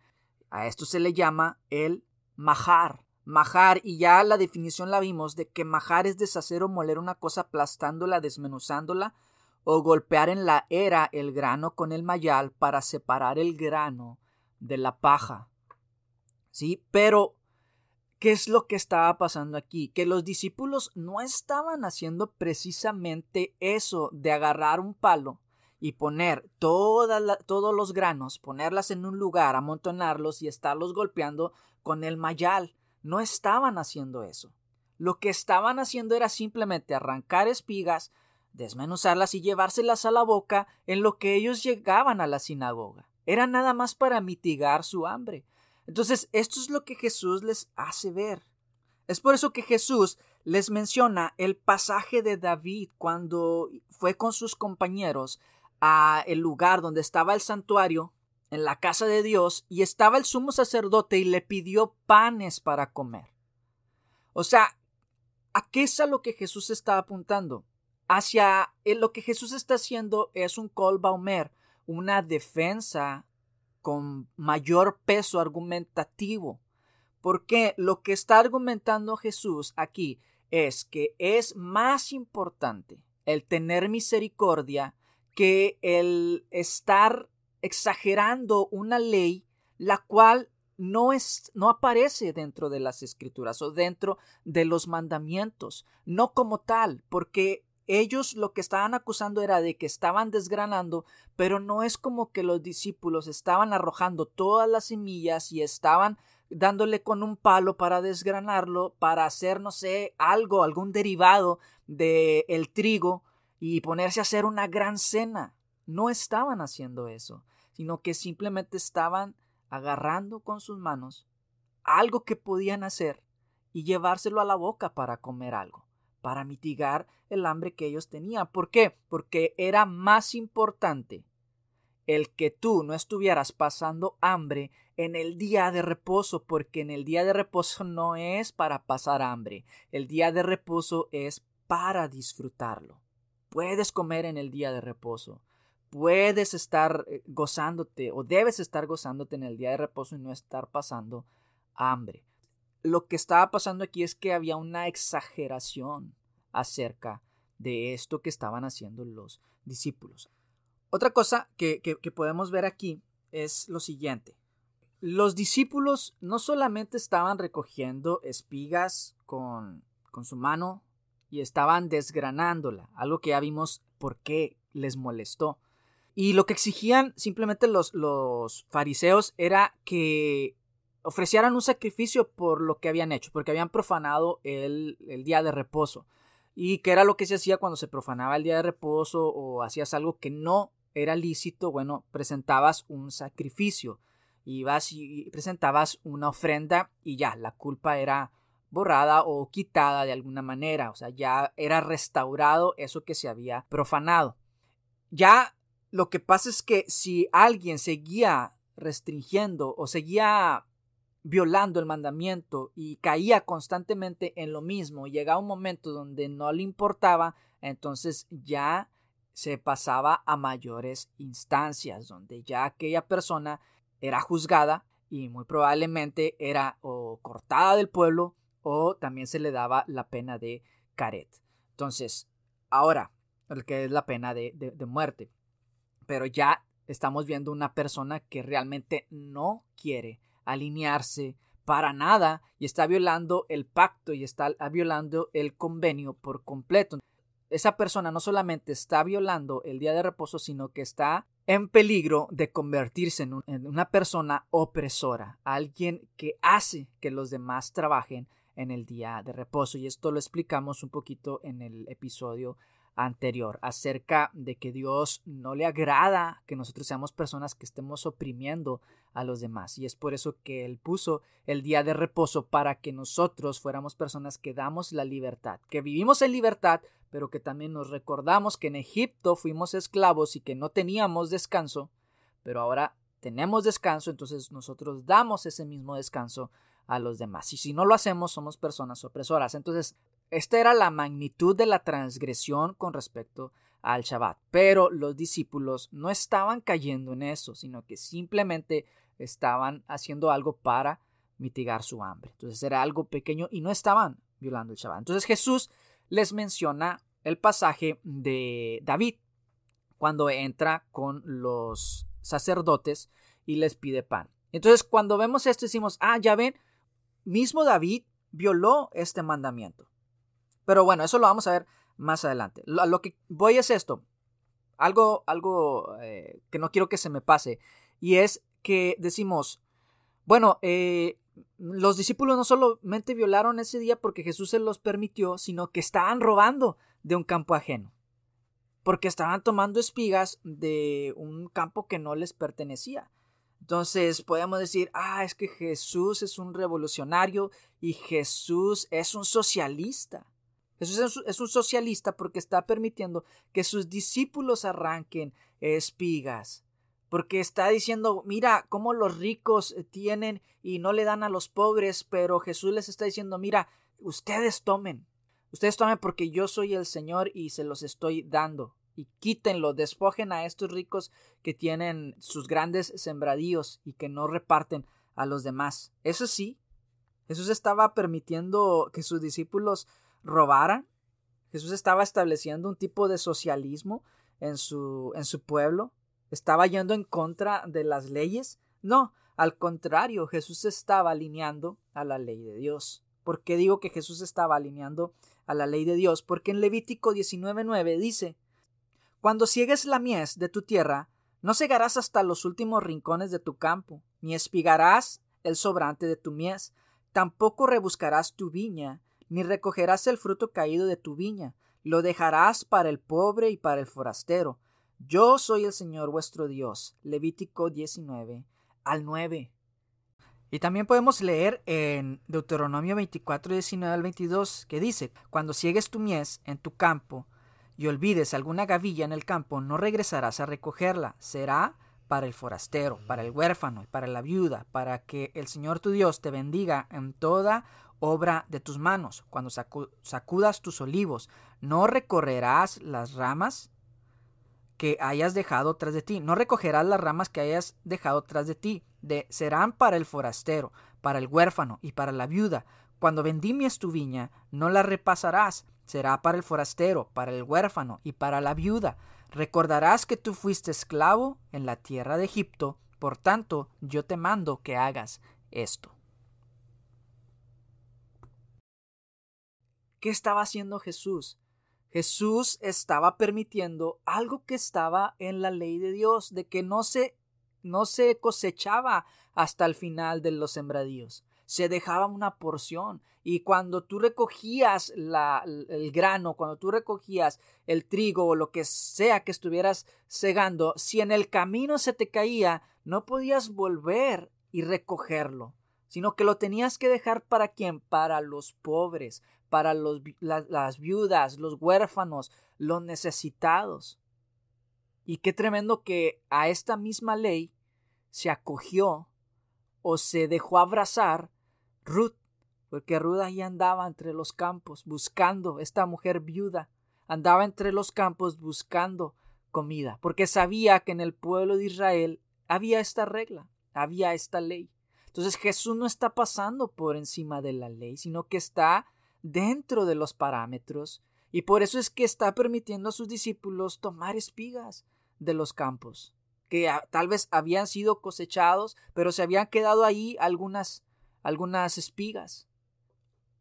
[0.49, 2.03] A esto se le llama el
[2.35, 3.05] majar.
[3.23, 7.13] Majar, y ya la definición la vimos de que majar es deshacer o moler una
[7.13, 9.13] cosa aplastándola, desmenuzándola,
[9.63, 14.17] o golpear en la era el grano con el mayal para separar el grano
[14.59, 15.49] de la paja.
[16.49, 16.83] ¿Sí?
[16.89, 17.35] Pero,
[18.21, 19.89] ¿qué es lo que estaba pasando aquí?
[19.89, 25.41] Que los discípulos no estaban haciendo precisamente eso de agarrar un palo
[25.79, 32.15] y poner todos los granos, ponerlas en un lugar, amontonarlos y estarlos golpeando con el
[32.15, 32.75] mayal.
[33.01, 34.53] No estaban haciendo eso.
[34.99, 38.11] Lo que estaban haciendo era simplemente arrancar espigas,
[38.53, 43.09] desmenuzarlas y llevárselas a la boca en lo que ellos llegaban a la sinagoga.
[43.25, 45.43] Era nada más para mitigar su hambre.
[45.91, 48.47] Entonces, esto es lo que Jesús les hace ver.
[49.07, 54.55] Es por eso que Jesús les menciona el pasaje de David cuando fue con sus
[54.55, 55.41] compañeros
[55.81, 58.13] a el lugar donde estaba el santuario,
[58.51, 62.93] en la casa de Dios, y estaba el sumo sacerdote y le pidió panes para
[62.93, 63.25] comer.
[64.31, 64.77] O sea,
[65.51, 67.65] ¿a qué es a lo que Jesús está apuntando?
[68.07, 70.99] hacia eh, lo que Jesús está haciendo es un call
[71.85, 73.25] una defensa
[73.81, 76.59] con mayor peso argumentativo.
[77.21, 84.95] Porque lo que está argumentando Jesús aquí es que es más importante el tener misericordia
[85.35, 87.29] que el estar
[87.61, 89.45] exagerando una ley
[89.77, 95.85] la cual no, es, no aparece dentro de las escrituras o dentro de los mandamientos,
[96.05, 97.63] no como tal, porque
[97.99, 102.43] ellos lo que estaban acusando era de que estaban desgranando, pero no es como que
[102.43, 106.17] los discípulos estaban arrojando todas las semillas y estaban
[106.49, 112.69] dándole con un palo para desgranarlo, para hacer, no sé, algo, algún derivado del el
[112.69, 113.23] trigo,
[113.59, 115.53] y ponerse a hacer una gran cena.
[115.85, 119.35] No estaban haciendo eso, sino que simplemente estaban
[119.69, 121.27] agarrando con sus manos
[121.83, 123.23] algo que podían hacer
[123.73, 125.85] y llevárselo a la boca para comer algo,
[126.21, 128.47] para mitigar el hambre que ellos tenían.
[128.47, 128.95] ¿Por qué?
[129.09, 131.23] Porque era más importante
[132.07, 137.05] el que tú no estuvieras pasando hambre en el día de reposo, porque en el
[137.05, 142.99] día de reposo no es para pasar hambre, el día de reposo es para disfrutarlo.
[143.49, 145.41] Puedes comer en el día de reposo,
[145.89, 150.31] puedes estar eh, gozándote o debes estar gozándote en el día de reposo y no
[150.31, 151.25] estar pasando
[151.75, 152.23] hambre.
[152.83, 156.15] Lo que estaba pasando aquí es que había una exageración
[156.51, 157.21] acerca
[157.57, 160.29] de esto que estaban haciendo los discípulos.
[160.89, 161.81] Otra cosa que,
[162.13, 164.35] podemos ver aquí es lo siguiente.
[164.99, 170.83] Los discípulos no solamente estaban recogiendo espigas con, con su mano
[171.29, 175.57] y estaban desgranándola, algo que ya vimos por qué les molestó.
[176.13, 180.57] Y lo que exigían simplemente los, los fariseos era que
[181.03, 185.51] ofrecieran un sacrificio por lo que habían hecho, porque habían profanado el, el, día de
[185.51, 186.05] reposo.
[186.53, 189.63] Y que era lo que se hacía cuando se profanaba el día de reposo o
[189.63, 193.99] hacías algo que no era lícito, bueno, presentabas un sacrificio,
[194.43, 198.31] ibas y presentabas una ofrenda y ya, la culpa era
[198.69, 203.65] borrada o quitada de alguna manera, o sea, ya era restaurado eso que se había
[203.69, 204.37] profanado.
[205.09, 205.55] Ya
[205.91, 210.65] lo que pasa es que si alguien seguía restringiendo o seguía
[211.23, 216.63] violando el mandamiento y caía constantemente en lo mismo, llegaba un momento donde no le
[216.63, 218.89] importaba, entonces ya
[219.33, 223.61] se pasaba a mayores instancias, donde ya aquella persona
[224.01, 229.83] era juzgada y muy probablemente era o cortada del pueblo o también se le daba
[229.87, 230.63] la pena de
[230.95, 231.29] caret.
[231.71, 232.27] Entonces,
[232.69, 233.11] ahora,
[233.49, 235.29] el que es la pena de, de muerte.
[236.05, 240.19] Pero ya estamos viendo una persona que realmente no quiere
[240.51, 241.35] alinearse
[241.65, 246.99] para nada y está violando el pacto y está violando el convenio por completo
[247.51, 252.27] esa persona no solamente está violando el día de reposo, sino que está en peligro
[252.31, 258.85] de convertirse en, una persona opresora, alguien que hace que los demás trabajen en el
[258.85, 259.77] día de reposo.
[259.77, 262.57] Y esto lo explicamos un poquito en el episodio
[263.05, 268.81] anterior acerca de que Dios no le agrada que nosotros seamos personas que estemos oprimiendo
[269.13, 269.77] a los demás.
[269.77, 273.95] Y es por eso que Él puso el día de reposo para que nosotros fuéramos
[273.95, 278.67] personas que damos la libertad, que vivimos en libertad, pero que también nos recordamos que
[278.67, 281.89] en Egipto fuimos esclavos y que no teníamos descanso,
[282.43, 286.51] pero ahora tenemos descanso, entonces nosotros damos ese mismo descanso
[286.87, 287.53] a los demás.
[287.53, 289.55] Y si no lo hacemos, somos personas opresoras.
[289.55, 289.95] Entonces,
[290.31, 294.37] esta era la magnitud de la transgresión con respecto al Shabbat.
[294.49, 298.85] Pero los discípulos no estaban cayendo en eso, sino que simplemente
[299.19, 300.99] estaban haciendo algo para
[301.37, 302.31] mitigar su hambre.
[302.31, 304.99] Entonces era algo pequeño y no estaban violando el Shabbat.
[304.99, 305.69] Entonces Jesús
[306.09, 309.15] les menciona el pasaje de David
[309.97, 313.09] cuando entra con los sacerdotes
[313.45, 314.29] y les pide pan.
[314.53, 316.55] Entonces cuando vemos esto decimos, ah, ya ven,
[317.25, 319.90] mismo David violó este mandamiento.
[320.65, 322.63] Pero bueno, eso lo vamos a ver más adelante.
[322.65, 324.03] Lo, que voy es esto.
[324.77, 327.59] Algo, algo eh, que no quiero que se me pase.
[327.99, 329.61] Y es que decimos,
[330.25, 331.17] bueno, eh,
[331.57, 336.21] los discípulos no solamente violaron ese día porque Jesús se los permitió, sino que estaban
[336.21, 337.93] robando de un campo ajeno.
[338.83, 343.11] Porque estaban tomando espigas de un campo que no les pertenecía.
[343.59, 350.25] Entonces podemos decir, ah, es que Jesús es un revolucionario y Jesús es un socialista.
[350.81, 356.63] Jesús es un socialista porque está permitiendo que sus discípulos arranquen espigas.
[357.07, 362.03] Porque está diciendo, mira cómo los ricos tienen y no le dan a los pobres,
[362.03, 363.67] pero Jesús les está diciendo, mira,
[363.99, 365.05] ustedes tomen,
[365.51, 368.75] ustedes tomen porque yo soy el Señor y se los estoy dando.
[368.95, 371.11] Y quítenlo, despojen a estos ricos
[371.43, 375.91] que tienen sus grandes sembradíos y que no reparten a los demás.
[376.03, 376.57] Eso sí,
[377.27, 379.87] Jesús estaba permitiendo que sus discípulos
[380.23, 380.87] robaran.
[381.51, 384.03] Jesús estaba estableciendo un tipo de socialismo
[384.39, 385.91] en su, en su pueblo.
[386.29, 388.59] Estaba yendo en contra de las leyes.
[388.81, 393.03] No, al contrario, Jesús estaba alineando a la ley de Dios.
[393.23, 395.13] ¿Por qué digo que Jesús estaba alineando
[395.45, 396.23] a la ley de Dios?
[396.23, 398.35] Porque en Levítico 19.9 dice,
[399.19, 401.09] Cuando ciegues la mies de tu tierra,
[401.41, 406.31] no cegarás hasta los últimos rincones de tu campo, ni espigarás el sobrante de tu
[406.31, 406.73] mies,
[407.13, 411.55] tampoco rebuscarás tu viña, ni recogerás el fruto caído de tu viña.
[411.83, 414.59] lo dejarás para el pobre y para el forastero.
[414.99, 416.95] Yo soy el Señor vuestro Dios.
[417.01, 418.43] Levítico 19
[418.83, 419.51] al 9.
[420.51, 425.99] Y también podemos leer en Deuteronomio 24, 19 al 22, que dice, Cuando ciegues tu
[425.99, 427.25] mies en tu campo
[427.77, 431.15] y olvides alguna gavilla en el campo, no regresarás a recogerla.
[431.19, 431.77] Será
[432.09, 435.91] para el forastero, para el huérfano y para la viuda, para que el Señor tu
[435.91, 437.63] Dios te bendiga en toda
[438.01, 439.23] obra de tus manos.
[439.29, 441.29] Cuando sacudas tus olivos,
[441.61, 443.71] no recorrerás las ramas
[444.75, 446.19] que hayas dejado tras de ti.
[446.19, 448.83] No recogerás las ramas que hayas dejado tras de ti.
[449.01, 452.65] De, serán para el forastero, para el huérfano y para la viuda.
[452.99, 455.65] Cuando vendimies tu viña, no la repasarás.
[455.85, 458.97] Será para el forastero, para el huérfano y para la viuda.
[459.29, 462.79] Recordarás que tú fuiste esclavo en la tierra de Egipto.
[462.97, 465.93] Por tanto, yo te mando que hagas esto.
[470.01, 471.37] ¿Qué estaba haciendo Jesús?
[471.91, 477.15] Jesús estaba permitiendo algo que estaba en la ley de Dios, de que no se,
[477.61, 481.23] no se cosechaba hasta el final de los sembradíos.
[481.45, 483.03] Se dejaba una porción.
[483.23, 488.65] Y cuando tú recogías la, el grano, cuando tú recogías el trigo o lo que
[488.65, 494.63] sea que estuvieras segando, si en el camino se te caía, no podías volver y
[494.63, 495.53] recogerlo,
[495.87, 497.79] sino que lo tenías que dejar para quién?
[497.79, 503.99] Para los pobres, para los, las viudas, los huérfanos, los necesitados.
[505.05, 507.51] Y qué tremendo que a esta misma ley
[508.11, 509.09] se acogió
[509.81, 511.31] o se dejó abrazar
[511.83, 512.15] Ruth,
[512.69, 516.69] porque Ruth ahí andaba entre los campos buscando, esta mujer viuda,
[517.07, 519.15] andaba entre los campos buscando
[519.51, 524.69] comida, porque sabía que en el pueblo de Israel había esta regla, había esta ley.
[525.07, 528.85] Entonces Jesús no está pasando por encima de la ley, sino que está
[529.23, 534.15] dentro de los parámetros y por eso es que está permitiendo a sus discípulos tomar
[534.15, 534.85] espigas
[535.19, 536.13] de los campos,
[536.49, 540.83] que tal vez habían sido cosechados, pero se habían quedado ahí algunas,
[541.23, 542.47] algunas espigas.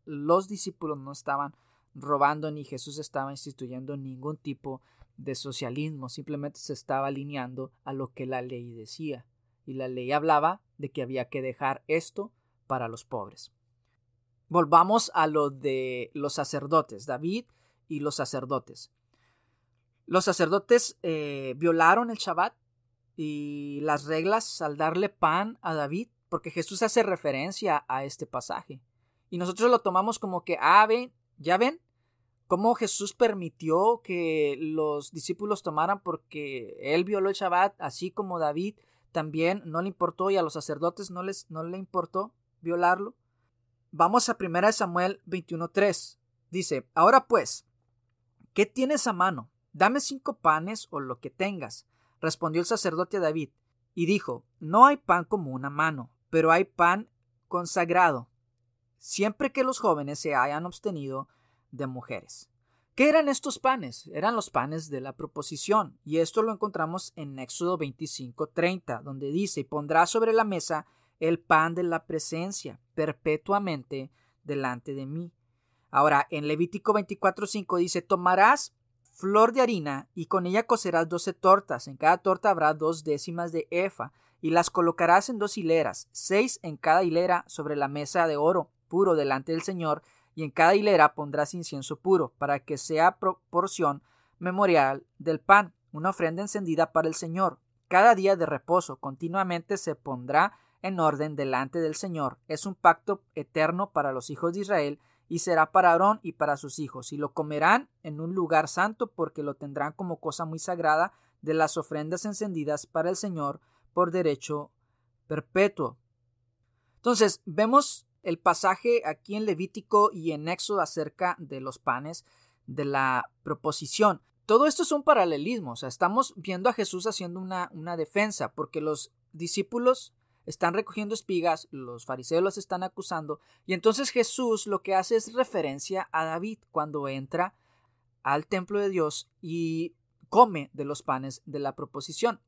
[0.04, 1.56] Los discípulos no estaban
[1.94, 4.80] robando ni Jesús estaba instituyendo ningún tipo
[5.16, 9.26] de socialismo, simplemente se estaba alineando a lo que la ley decía.
[9.66, 12.32] Y la ley hablaba de que había que dejar esto
[12.66, 13.52] para los pobres.
[14.50, 17.46] Volvamos a lo de los sacerdotes, David
[17.88, 18.90] y los sacerdotes.
[20.06, 22.52] Los sacerdotes eh, violaron el Shabbat
[23.16, 28.82] y las reglas al darle pan a David, porque Jesús hace referencia a este pasaje.
[29.30, 31.80] Y nosotros lo tomamos como que, ah, ven, ya ven,
[32.48, 38.74] cómo Jesús permitió que los discípulos tomaran porque él violó el Shabbat, así como David
[39.12, 43.14] también no le importó y a los sacerdotes no les no le importó violarlo.
[43.92, 46.18] Vamos a 1 Samuel 21.3.
[46.50, 47.66] Dice, ahora pues,
[48.54, 49.50] ¿qué tienes a mano?
[49.72, 51.86] Dame cinco panes o lo que tengas.
[52.20, 53.50] Respondió el sacerdote a David,
[53.94, 57.08] y dijo, no hay pan común a mano, pero hay pan
[57.48, 58.28] consagrado,
[58.98, 61.28] siempre que los jóvenes se hayan abstenido
[61.72, 62.48] de mujeres.
[62.94, 64.08] ¿Qué eran estos panes?
[64.12, 69.60] Eran los panes de la proposición, y esto lo encontramos en Éxodo 25:30, donde dice,
[69.60, 70.86] y pondrá sobre la mesa
[71.20, 74.10] el pan de la presencia perpetuamente
[74.42, 75.32] delante de mí.
[75.90, 78.74] Ahora, en Levítico 24:5 dice, tomarás
[79.12, 81.88] flor de harina y con ella cocerás doce tortas.
[81.88, 86.58] En cada torta habrá dos décimas de efa y las colocarás en dos hileras, seis
[86.62, 90.02] en cada hilera sobre la mesa de oro puro delante del Señor,
[90.34, 94.02] y en cada hilera pondrás incienso puro, para que sea proporción
[94.38, 97.58] memorial del pan, una ofrenda encendida para el Señor.
[97.88, 102.38] Cada día de reposo continuamente se pondrá en orden delante del Señor.
[102.48, 106.56] Es un pacto eterno para los hijos de Israel y será para Aarón y para
[106.56, 110.58] sus hijos, y lo comerán en un lugar santo porque lo tendrán como cosa muy
[110.58, 113.60] sagrada de las ofrendas encendidas para el Señor
[113.94, 114.72] por derecho
[115.28, 115.96] perpetuo.
[116.96, 122.24] Entonces, vemos el pasaje aquí en Levítico y en Éxodo acerca de los panes
[122.66, 124.20] de la proposición.
[124.46, 128.52] Todo esto es un paralelismo, o sea, estamos viendo a Jesús haciendo una, una defensa,
[128.52, 130.12] porque los discípulos
[130.50, 135.32] están recogiendo espigas, los fariseos los están acusando, y entonces Jesús lo que hace es
[135.32, 137.54] referencia a David cuando entra
[138.22, 139.94] al templo de Dios y
[140.28, 142.40] come de los panes de la proposición.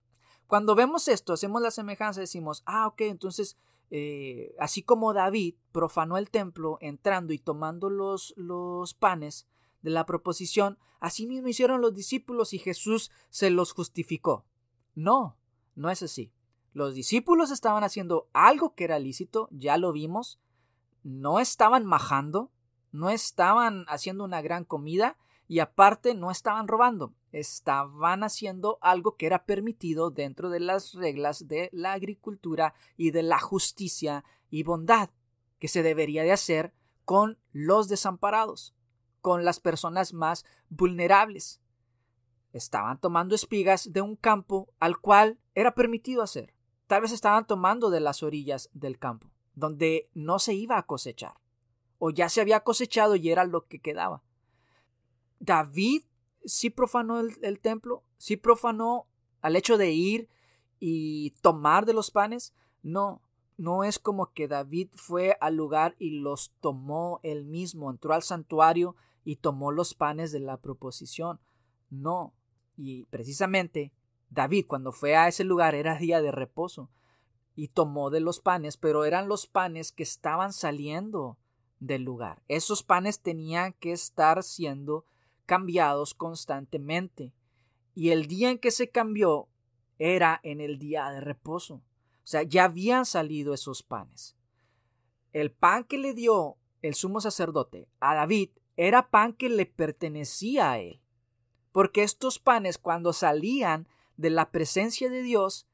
[0.46, 3.56] Cuando vemos esto, hacemos la semejanza, decimos, ah, ok, entonces,
[3.90, 9.46] eh, así como David profanó el templo entrando y tomando los, los panes
[9.80, 14.44] de la proposición, así mismo hicieron los discípulos y Jesús se los justificó.
[14.94, 15.38] No,
[15.74, 16.32] no es así.
[16.72, 20.40] Los discípulos estaban haciendo algo que era lícito, ya lo vimos,
[21.02, 22.50] no estaban majando,
[22.92, 25.16] no estaban haciendo una gran comida,
[25.48, 31.46] Y aparte no estaban robando, estaban haciendo algo que era permitido dentro de las reglas
[31.46, 35.10] de la agricultura y de la justicia y bondad
[35.58, 36.72] que se debería de hacer
[37.04, 38.74] con los desamparados,
[39.20, 41.60] con las personas más vulnerables.
[42.54, 46.54] Estaban tomando espigas de un campo al cual era permitido hacer.
[46.92, 51.32] Tal vez estaban tomando de las orillas del campo, donde no se iba a cosechar,
[51.98, 54.22] o ya se había cosechado y era lo que quedaba.
[55.40, 56.02] David
[56.44, 59.06] sí profanó el, templo, sí profanó
[59.40, 60.28] al hecho de ir
[60.80, 62.52] y tomar de los panes.
[62.82, 63.22] No,
[63.56, 68.22] no es como que David fue al lugar y los tomó él mismo, entró al
[68.22, 71.40] santuario y tomó los panes de la proposición.
[71.88, 72.34] No,
[72.76, 73.94] y precisamente
[74.32, 76.90] David cuando fue a ese lugar era día de reposo
[77.54, 81.38] y tomó de los panes, pero eran los panes que estaban saliendo
[81.80, 82.42] del lugar.
[82.48, 85.04] Esos panes tenían que estar siendo
[85.44, 87.34] cambiados constantemente.
[87.94, 89.48] Y el día en que se cambió
[89.98, 91.74] era en el día de reposo.
[91.74, 94.36] O sea, ya habían salido esos panes.
[95.32, 100.72] El pan que le dio el sumo sacerdote a David era pan que le pertenecía
[100.72, 101.02] a él.
[101.70, 103.88] Porque estos panes cuando salían
[104.22, 105.66] de la presencia de Dios,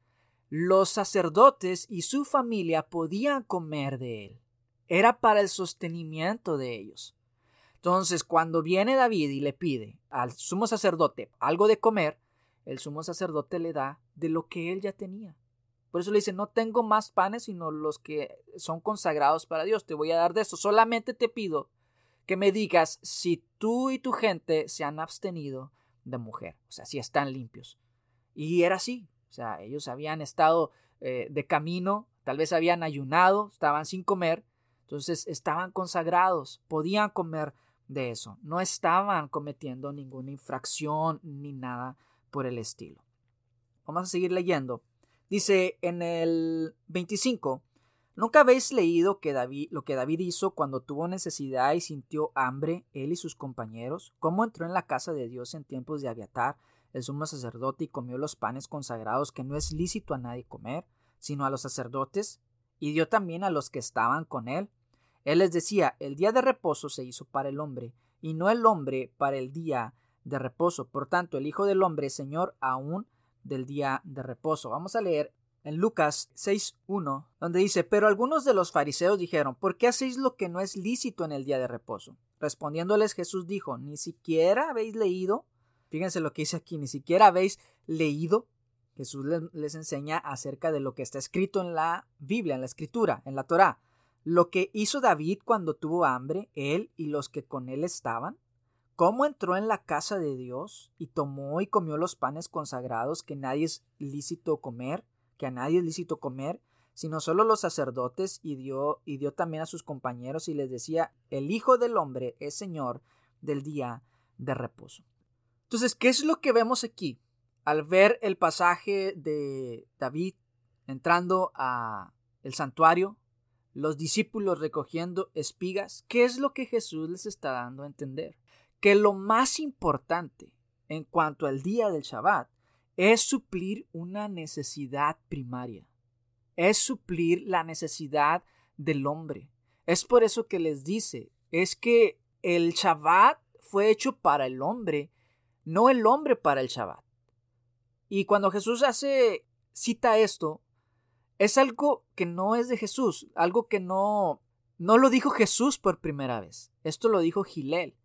[0.49, 4.39] los sacerdotes y su familia podían comer de él.
[4.87, 7.15] Era para el sostenimiento de ellos.
[7.75, 12.19] Entonces, cuando viene David y le pide al sumo sacerdote algo de comer,
[12.65, 15.37] el sumo sacerdote le da de lo que él ya tenía.
[15.91, 19.85] Por eso le dice, no tengo más panes sino los que son consagrados para Dios,
[19.85, 20.57] te voy a dar de eso.
[20.57, 21.69] Solamente te pido
[22.25, 25.71] que me digas si tú y tu gente se han abstenido
[26.03, 27.77] de mujer, o sea, si están limpios.
[28.35, 30.71] Y era así, o sea, ellos habían estado
[31.01, 34.43] eh, de camino, tal vez habían ayunado, estaban sin comer,
[34.81, 37.53] entonces estaban consagrados, podían comer
[37.87, 38.37] de eso.
[38.41, 41.97] No estaban cometiendo ninguna infracción ni nada
[42.31, 43.03] por el estilo.
[43.85, 44.81] Vamos a seguir leyendo.
[45.29, 47.61] Dice en el 25,
[48.15, 52.85] ¿nunca habéis leído que David, lo que David hizo cuando tuvo necesidad y sintió hambre,
[52.93, 54.13] él y sus compañeros?
[54.19, 56.57] ¿Cómo entró en la casa de Dios en tiempos de Abiatar,
[56.93, 60.85] el sumo sacerdote, y comió los panes consagrados que no es lícito a nadie comer,
[61.19, 62.39] sino a los sacerdotes,
[62.79, 64.69] y dio también a los que estaban con él?
[65.25, 68.65] Él les decía, el día de reposo se hizo para el hombre, y no el
[68.65, 70.87] hombre para el día de reposo.
[70.87, 73.07] Por tanto, el Hijo del Hombre es Señor aún
[73.43, 74.69] del día de reposo.
[74.69, 75.33] Vamos a leer
[75.63, 80.35] en Lucas 6.1, donde dice, pero algunos de los fariseos dijeron, ¿por qué hacéis lo
[80.35, 82.17] que no es lícito en el día de reposo?
[82.39, 85.45] Respondiéndoles Jesús dijo, ni siquiera habéis leído,
[85.89, 88.47] fíjense lo que dice aquí, ni siquiera habéis leído.
[88.95, 93.21] Jesús les, enseña acerca de lo que está escrito en la Biblia, en la Escritura,
[93.25, 93.79] en la Torá
[94.23, 98.37] lo que hizo David cuando tuvo hambre, él y los que con él estaban,
[98.95, 103.35] cómo entró en la casa de Dios y tomó y comió los panes consagrados que
[103.35, 105.05] nadie es lícito comer,
[105.37, 106.61] que a nadie es lícito comer,
[106.93, 111.13] sino solo los sacerdotes y dio y dio también a sus compañeros y les decía,
[111.29, 113.01] el Hijo del Hombre es Señor
[113.41, 114.03] del día
[114.37, 115.03] de reposo.
[115.69, 117.19] Entonces, ¿qué es lo que vemos aquí?
[117.63, 120.33] Al ver el pasaje de David
[120.87, 122.11] entrando a
[122.41, 123.19] el santuario
[123.75, 128.35] los discípulos recogiendo espigas, ¿qué es lo que Jesús les está dando a entender?
[128.79, 130.55] Que lo más importante
[130.87, 132.49] en cuanto al día del Shabbat
[132.97, 135.85] es suplir una necesidad primaria,
[136.55, 138.43] es suplir la necesidad
[138.75, 139.51] del hombre.
[139.85, 145.11] Es por eso que les dice, es que el Shabbat fue hecho para el hombre,
[145.69, 147.03] no el hombre para el Shabbat.
[148.09, 150.61] Y cuando Jesús hace cita esto,
[151.37, 154.41] es algo que no es de Jesús, algo que no
[154.79, 156.71] no lo dijo Jesús por primera vez.
[156.83, 157.95] Esto lo dijo Gilel.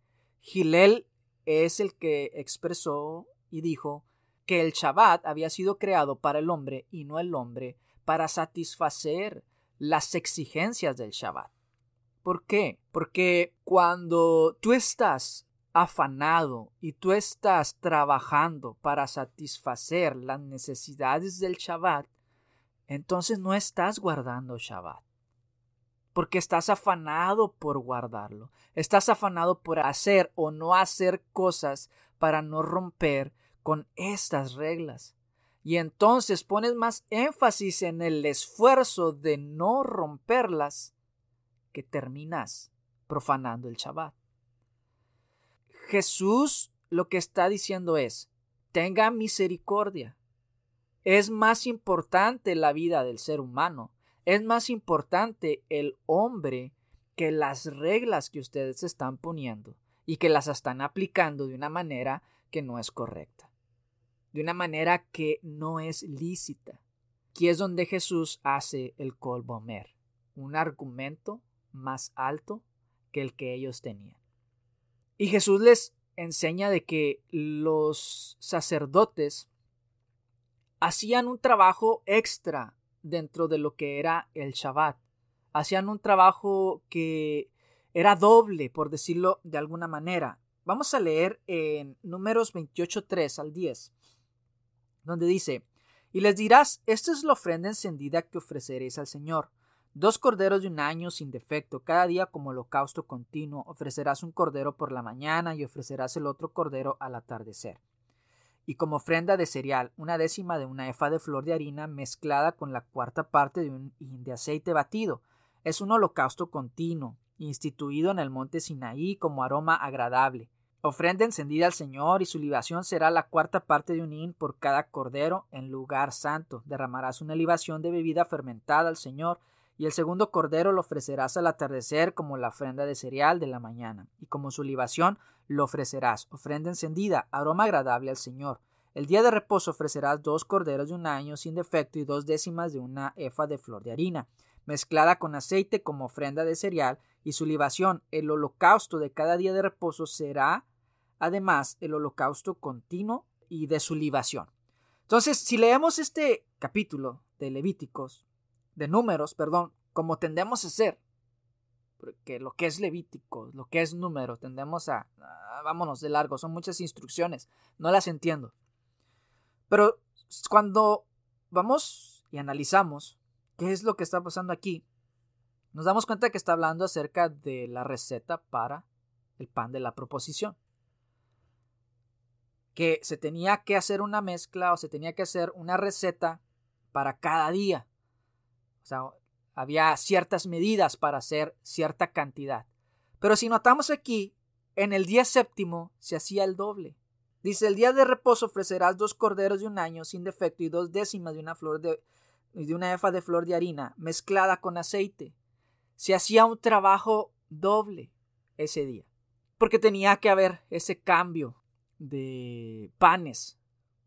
[0.41, 1.07] Gilel
[1.45, 4.05] es el que expresó y dijo
[4.45, 9.43] que el Shabbat había sido creado para el hombre y no el hombre para satisfacer
[9.79, 11.49] las exigencias del Shabbat.
[12.21, 12.77] ¿Por qué?
[12.91, 22.07] Porque cuando tú estás afanado y tú estás trabajando para satisfacer las necesidades del Shabbat,
[22.87, 25.03] entonces no estás guardando Shabbat.
[26.13, 28.53] Porque estás afanado por guardarlo.
[28.73, 35.13] Estás afanado por hacer o no hacer cosas para no romper con estas reglas.
[35.61, 40.95] Y entonces pones más énfasis en el esfuerzo de no romperlas
[41.73, 42.71] que terminas
[43.07, 44.13] profanando el Shabbat.
[45.87, 48.29] Jesús lo que está diciendo es,
[48.71, 50.17] tenga misericordia,
[51.05, 53.91] es más importante la vida del ser humano.
[54.25, 56.73] Es más importante el hombre
[57.15, 59.75] que las reglas que ustedes están poniendo.
[60.07, 62.21] y que las están aplicando de una manera
[62.51, 63.49] que no es correcta,
[64.33, 66.79] de una manera que no es lícita.
[67.31, 69.95] Aquí es donde Jesús hace el colbomer,
[70.35, 72.61] un argumento más alto
[73.11, 74.24] que el que ellos tenían.
[75.17, 79.49] Y Jesús les enseña de que los sacerdotes
[80.79, 84.97] hacían un trabajo extra dentro de lo que era el Shabbat.
[85.53, 87.49] Hacían un trabajo que
[87.93, 90.39] era doble, por decirlo de alguna manera.
[90.65, 93.93] Vamos a leer en números 28, 3 al 10,
[95.03, 95.63] donde dice,
[96.11, 99.51] y les dirás, esta es la ofrenda encendida que ofreceréis al Señor.
[99.97, 103.63] Dos corderos de un año sin defecto, cada día como holocausto continuo.
[103.65, 107.79] Ofrecerás un cordero por la mañana y ofrecerás el otro cordero al atardecer.
[108.65, 112.51] Y como ofrenda de cereal, una décima de una efa de flor de harina mezclada
[112.51, 115.21] con la cuarta parte de un hin de aceite batido.
[115.63, 120.49] Es un holocausto continuo, instituido en el monte Sinaí como aroma agradable.
[120.81, 124.57] Ofrenda encendida al Señor y su libación será la cuarta parte de un hin por
[124.57, 126.63] cada cordero en lugar santo.
[126.65, 129.39] Derramarás una libación de bebida fermentada al Señor
[129.77, 133.59] y el segundo cordero lo ofrecerás al atardecer como la ofrenda de cereal de la
[133.59, 138.61] mañana, y como su libación lo ofrecerás, ofrenda encendida, aroma agradable al Señor.
[138.93, 142.71] El día de reposo ofrecerás dos corderos de un año sin defecto y dos décimas
[142.71, 144.27] de una efa de flor de harina,
[144.65, 149.51] mezclada con aceite como ofrenda de cereal, y su libación, el holocausto de cada día
[149.51, 150.65] de reposo será
[151.19, 154.49] además el holocausto continuo y de su libación.
[155.01, 158.25] Entonces, si leemos este capítulo de Levíticos,
[158.75, 160.99] de números, perdón, como tendemos a ser.
[161.97, 165.07] Porque lo que es Levítico, lo que es número, tendemos a,
[165.63, 168.53] vámonos de largo, son muchas instrucciones, no las entiendo.
[169.69, 169.99] Pero
[170.49, 171.05] cuando
[171.49, 173.17] vamos y analizamos
[173.57, 174.85] qué es lo que está pasando aquí,
[175.73, 178.85] nos damos cuenta que está hablando acerca de la receta para
[179.39, 180.55] el pan de la proposición.
[182.73, 186.41] Que se tenía que hacer una mezcla o se tenía que hacer una receta
[186.91, 187.87] para cada día.
[188.85, 189.01] O sea,
[189.55, 192.67] había ciertas medidas para hacer cierta cantidad.
[193.19, 194.35] Pero si notamos aquí,
[194.75, 196.95] en el día séptimo se hacía el doble.
[197.41, 200.91] Dice, el día de reposo ofrecerás dos corderos de un año sin defecto y dos
[200.91, 201.99] décimas de una flor de,
[202.75, 205.33] una efa de flor de harina mezclada con aceite.
[205.95, 208.11] Se hacía un trabajo doble
[208.57, 209.05] ese día.
[209.57, 211.55] Porque tenía que haber ese cambio
[211.97, 213.57] de panes.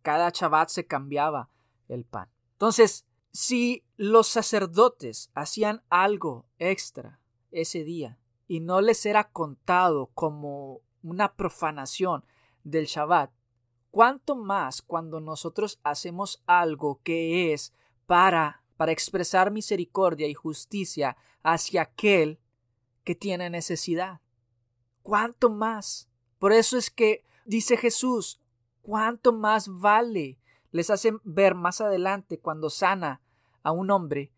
[0.03, 1.51] Cada chabat se cambiaba
[1.89, 2.31] el pan.
[2.53, 7.21] Entonces, si los sacerdotes hacían algo extra
[7.51, 12.25] ese día y no les era contado como una profanación
[12.65, 13.31] del Shabbat,
[13.91, 17.73] ¿cuánto más cuando nosotros hacemos algo que es
[18.07, 22.41] para, para expresar misericordia y justicia hacia aquel
[23.05, 24.21] que tiene necesidad?
[25.03, 26.09] ¿Cuánto más?
[26.39, 28.41] Por eso es que dice Jesús,
[28.83, 30.38] ¿cuánto más vale
[30.71, 33.23] les hacen ver más adelante cuando sana
[33.63, 34.33] a un hombre.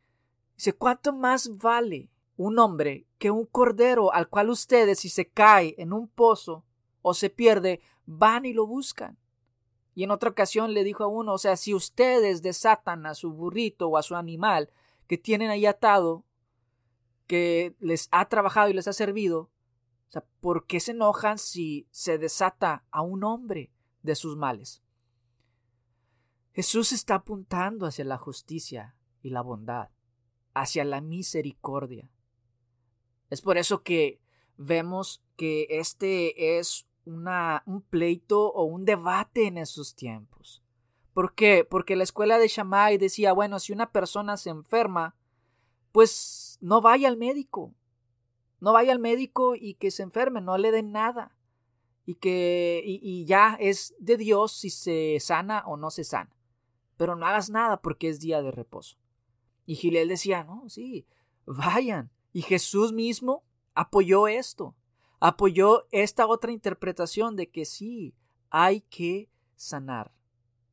[0.56, 5.74] Dice, ¿cuánto más vale un hombre que un cordero al cual ustedes si se cae
[5.78, 6.64] en un pozo
[7.02, 9.18] o se pierde, van y lo buscan?
[9.94, 13.32] Y en otra ocasión le dijo a uno, o sea, si ustedes desatan a su
[13.32, 14.70] burrito o a su animal
[15.06, 16.24] que tienen ahí atado,
[17.26, 19.50] que les ha trabajado y les ha servido,
[20.40, 23.70] ¿por qué se enojan si se desata a un hombre
[24.02, 24.82] de sus males?
[26.52, 29.90] Jesús está apuntando hacia la justicia y la bondad,
[30.52, 32.10] hacia la misericordia.
[33.30, 34.20] Es por eso que
[34.56, 40.62] vemos que este es un pleito o un debate en esos tiempos.
[41.14, 41.64] ¿Por qué?
[41.64, 45.16] Porque la escuela de Shammai decía, bueno, si una persona se enferma,
[45.92, 47.74] pues no vaya al médico.
[48.58, 51.36] No vaya al médico y que se enferme, no le den nada.
[52.04, 56.39] Y que y ya es de Dios si se sana o no se sana
[57.00, 58.98] pero no hagas nada porque es día de reposo.
[59.64, 61.06] Y Gilel decía, no, sí,
[61.46, 62.10] vayan.
[62.34, 63.42] Y Jesús mismo
[63.72, 64.76] apoyó esto,
[65.18, 68.14] apoyó esta otra interpretación de que sí,
[68.50, 70.12] hay que sanar.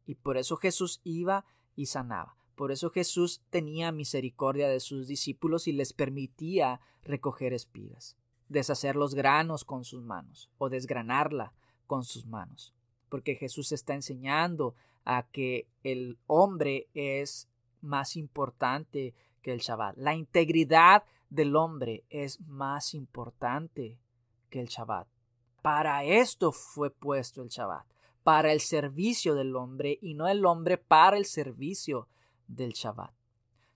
[0.06, 1.46] Y por eso Jesús iba
[1.78, 2.36] y sanaba.
[2.56, 8.18] Por eso Jesús tenía misericordia de sus discípulos y les permitía recoger espigas,
[8.50, 11.54] deshacer los granos con sus manos o desgranarla
[11.86, 12.74] con sus manos.
[13.08, 14.76] Porque Jesús está enseñando
[15.10, 17.48] a que el hombre es
[17.80, 19.96] más importante que el Shabbat.
[19.96, 24.02] La integridad del hombre es más importante
[24.50, 25.08] que el Shabbat.
[25.62, 27.86] Para esto fue puesto el Shabbat,
[28.24, 32.10] para el servicio del hombre y no el hombre para el servicio
[32.50, 33.14] del Shabbat.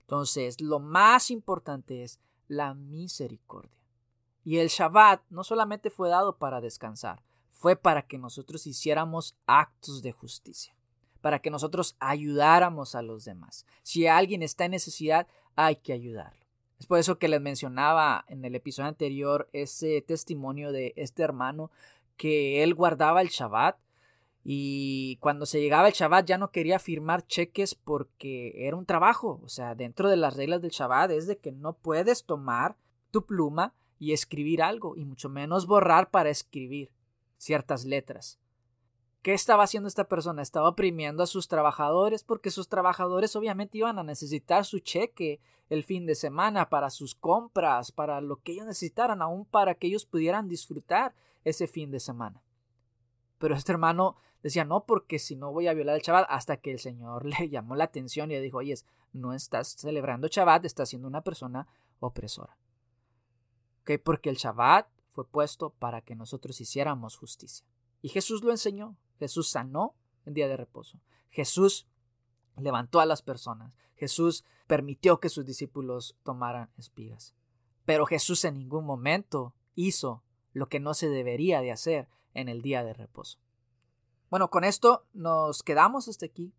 [0.00, 3.82] Entonces, lo más importante es la misericordia.
[4.44, 10.02] Y el Shabbat no solamente fue dado para descansar, fue para que nosotros hiciéramos actos
[10.02, 10.74] de justicia,
[11.22, 13.64] para que nosotros ayudáramos a los demás.
[13.82, 16.44] Si alguien está en necesidad, hay que ayudarlo.
[16.78, 21.70] Es por eso que les mencionaba en el episodio anterior ese testimonio de este hermano
[22.16, 23.78] que él guardaba el Shabbat
[24.44, 29.40] y cuando se llegaba el Shabbat ya no quería firmar cheques porque era un trabajo.
[29.44, 32.76] O sea, dentro de las reglas del Shabbat es de que no puedes tomar
[33.12, 36.90] tu pluma y escribir algo, y mucho menos borrar para escribir
[37.36, 38.40] ciertas letras.
[39.22, 40.42] ¿Qué estaba haciendo esta persona?
[40.42, 45.84] Estaba oprimiendo a sus trabajadores porque sus trabajadores obviamente iban a necesitar su cheque el
[45.84, 50.06] fin de semana para sus compras, para lo que ellos necesitaran, aún para que ellos
[50.06, 51.14] pudieran disfrutar
[51.44, 52.42] ese fin de semana.
[53.38, 56.72] Pero este hermano decía, no, porque si no voy a violar el Shabbat, hasta que
[56.72, 58.74] el Señor le llamó la atención y le dijo, oye,
[59.12, 61.68] no estás celebrando Shabbat, estás siendo una persona
[62.00, 62.56] opresora.
[64.02, 67.64] Porque el Shabbat fue puesto para que nosotros hiciéramos justicia.
[68.00, 68.96] Y Jesús lo enseñó.
[69.18, 69.94] Jesús sanó
[70.24, 71.00] en día de reposo.
[71.30, 71.86] Jesús
[72.56, 73.76] levantó a las personas.
[73.94, 77.34] Jesús permitió que sus discípulos tomaran espigas.
[77.84, 82.62] Pero Jesús en ningún momento hizo lo que no se debería de hacer en el
[82.62, 83.38] día de reposo.
[84.30, 86.54] Bueno, con esto nos quedamos hasta aquí.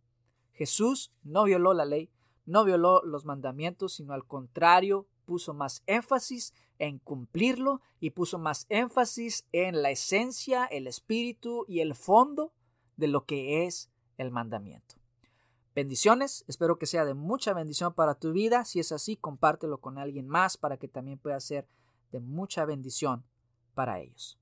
[0.52, 2.12] Jesús no violó la ley,
[2.46, 8.66] no violó los mandamientos, sino al contrario, puso más énfasis en cumplirlo y puso más
[8.70, 12.54] énfasis en la esencia, el espíritu y el fondo
[12.98, 14.96] de lo que es el mandamiento.
[15.76, 18.64] Bendiciones, espero que sea de mucha bendición para tu vida.
[18.64, 21.68] Si es así, compártelo con alguien más para que también pueda ser
[22.12, 23.24] de mucha bendición
[23.74, 24.38] para ellos.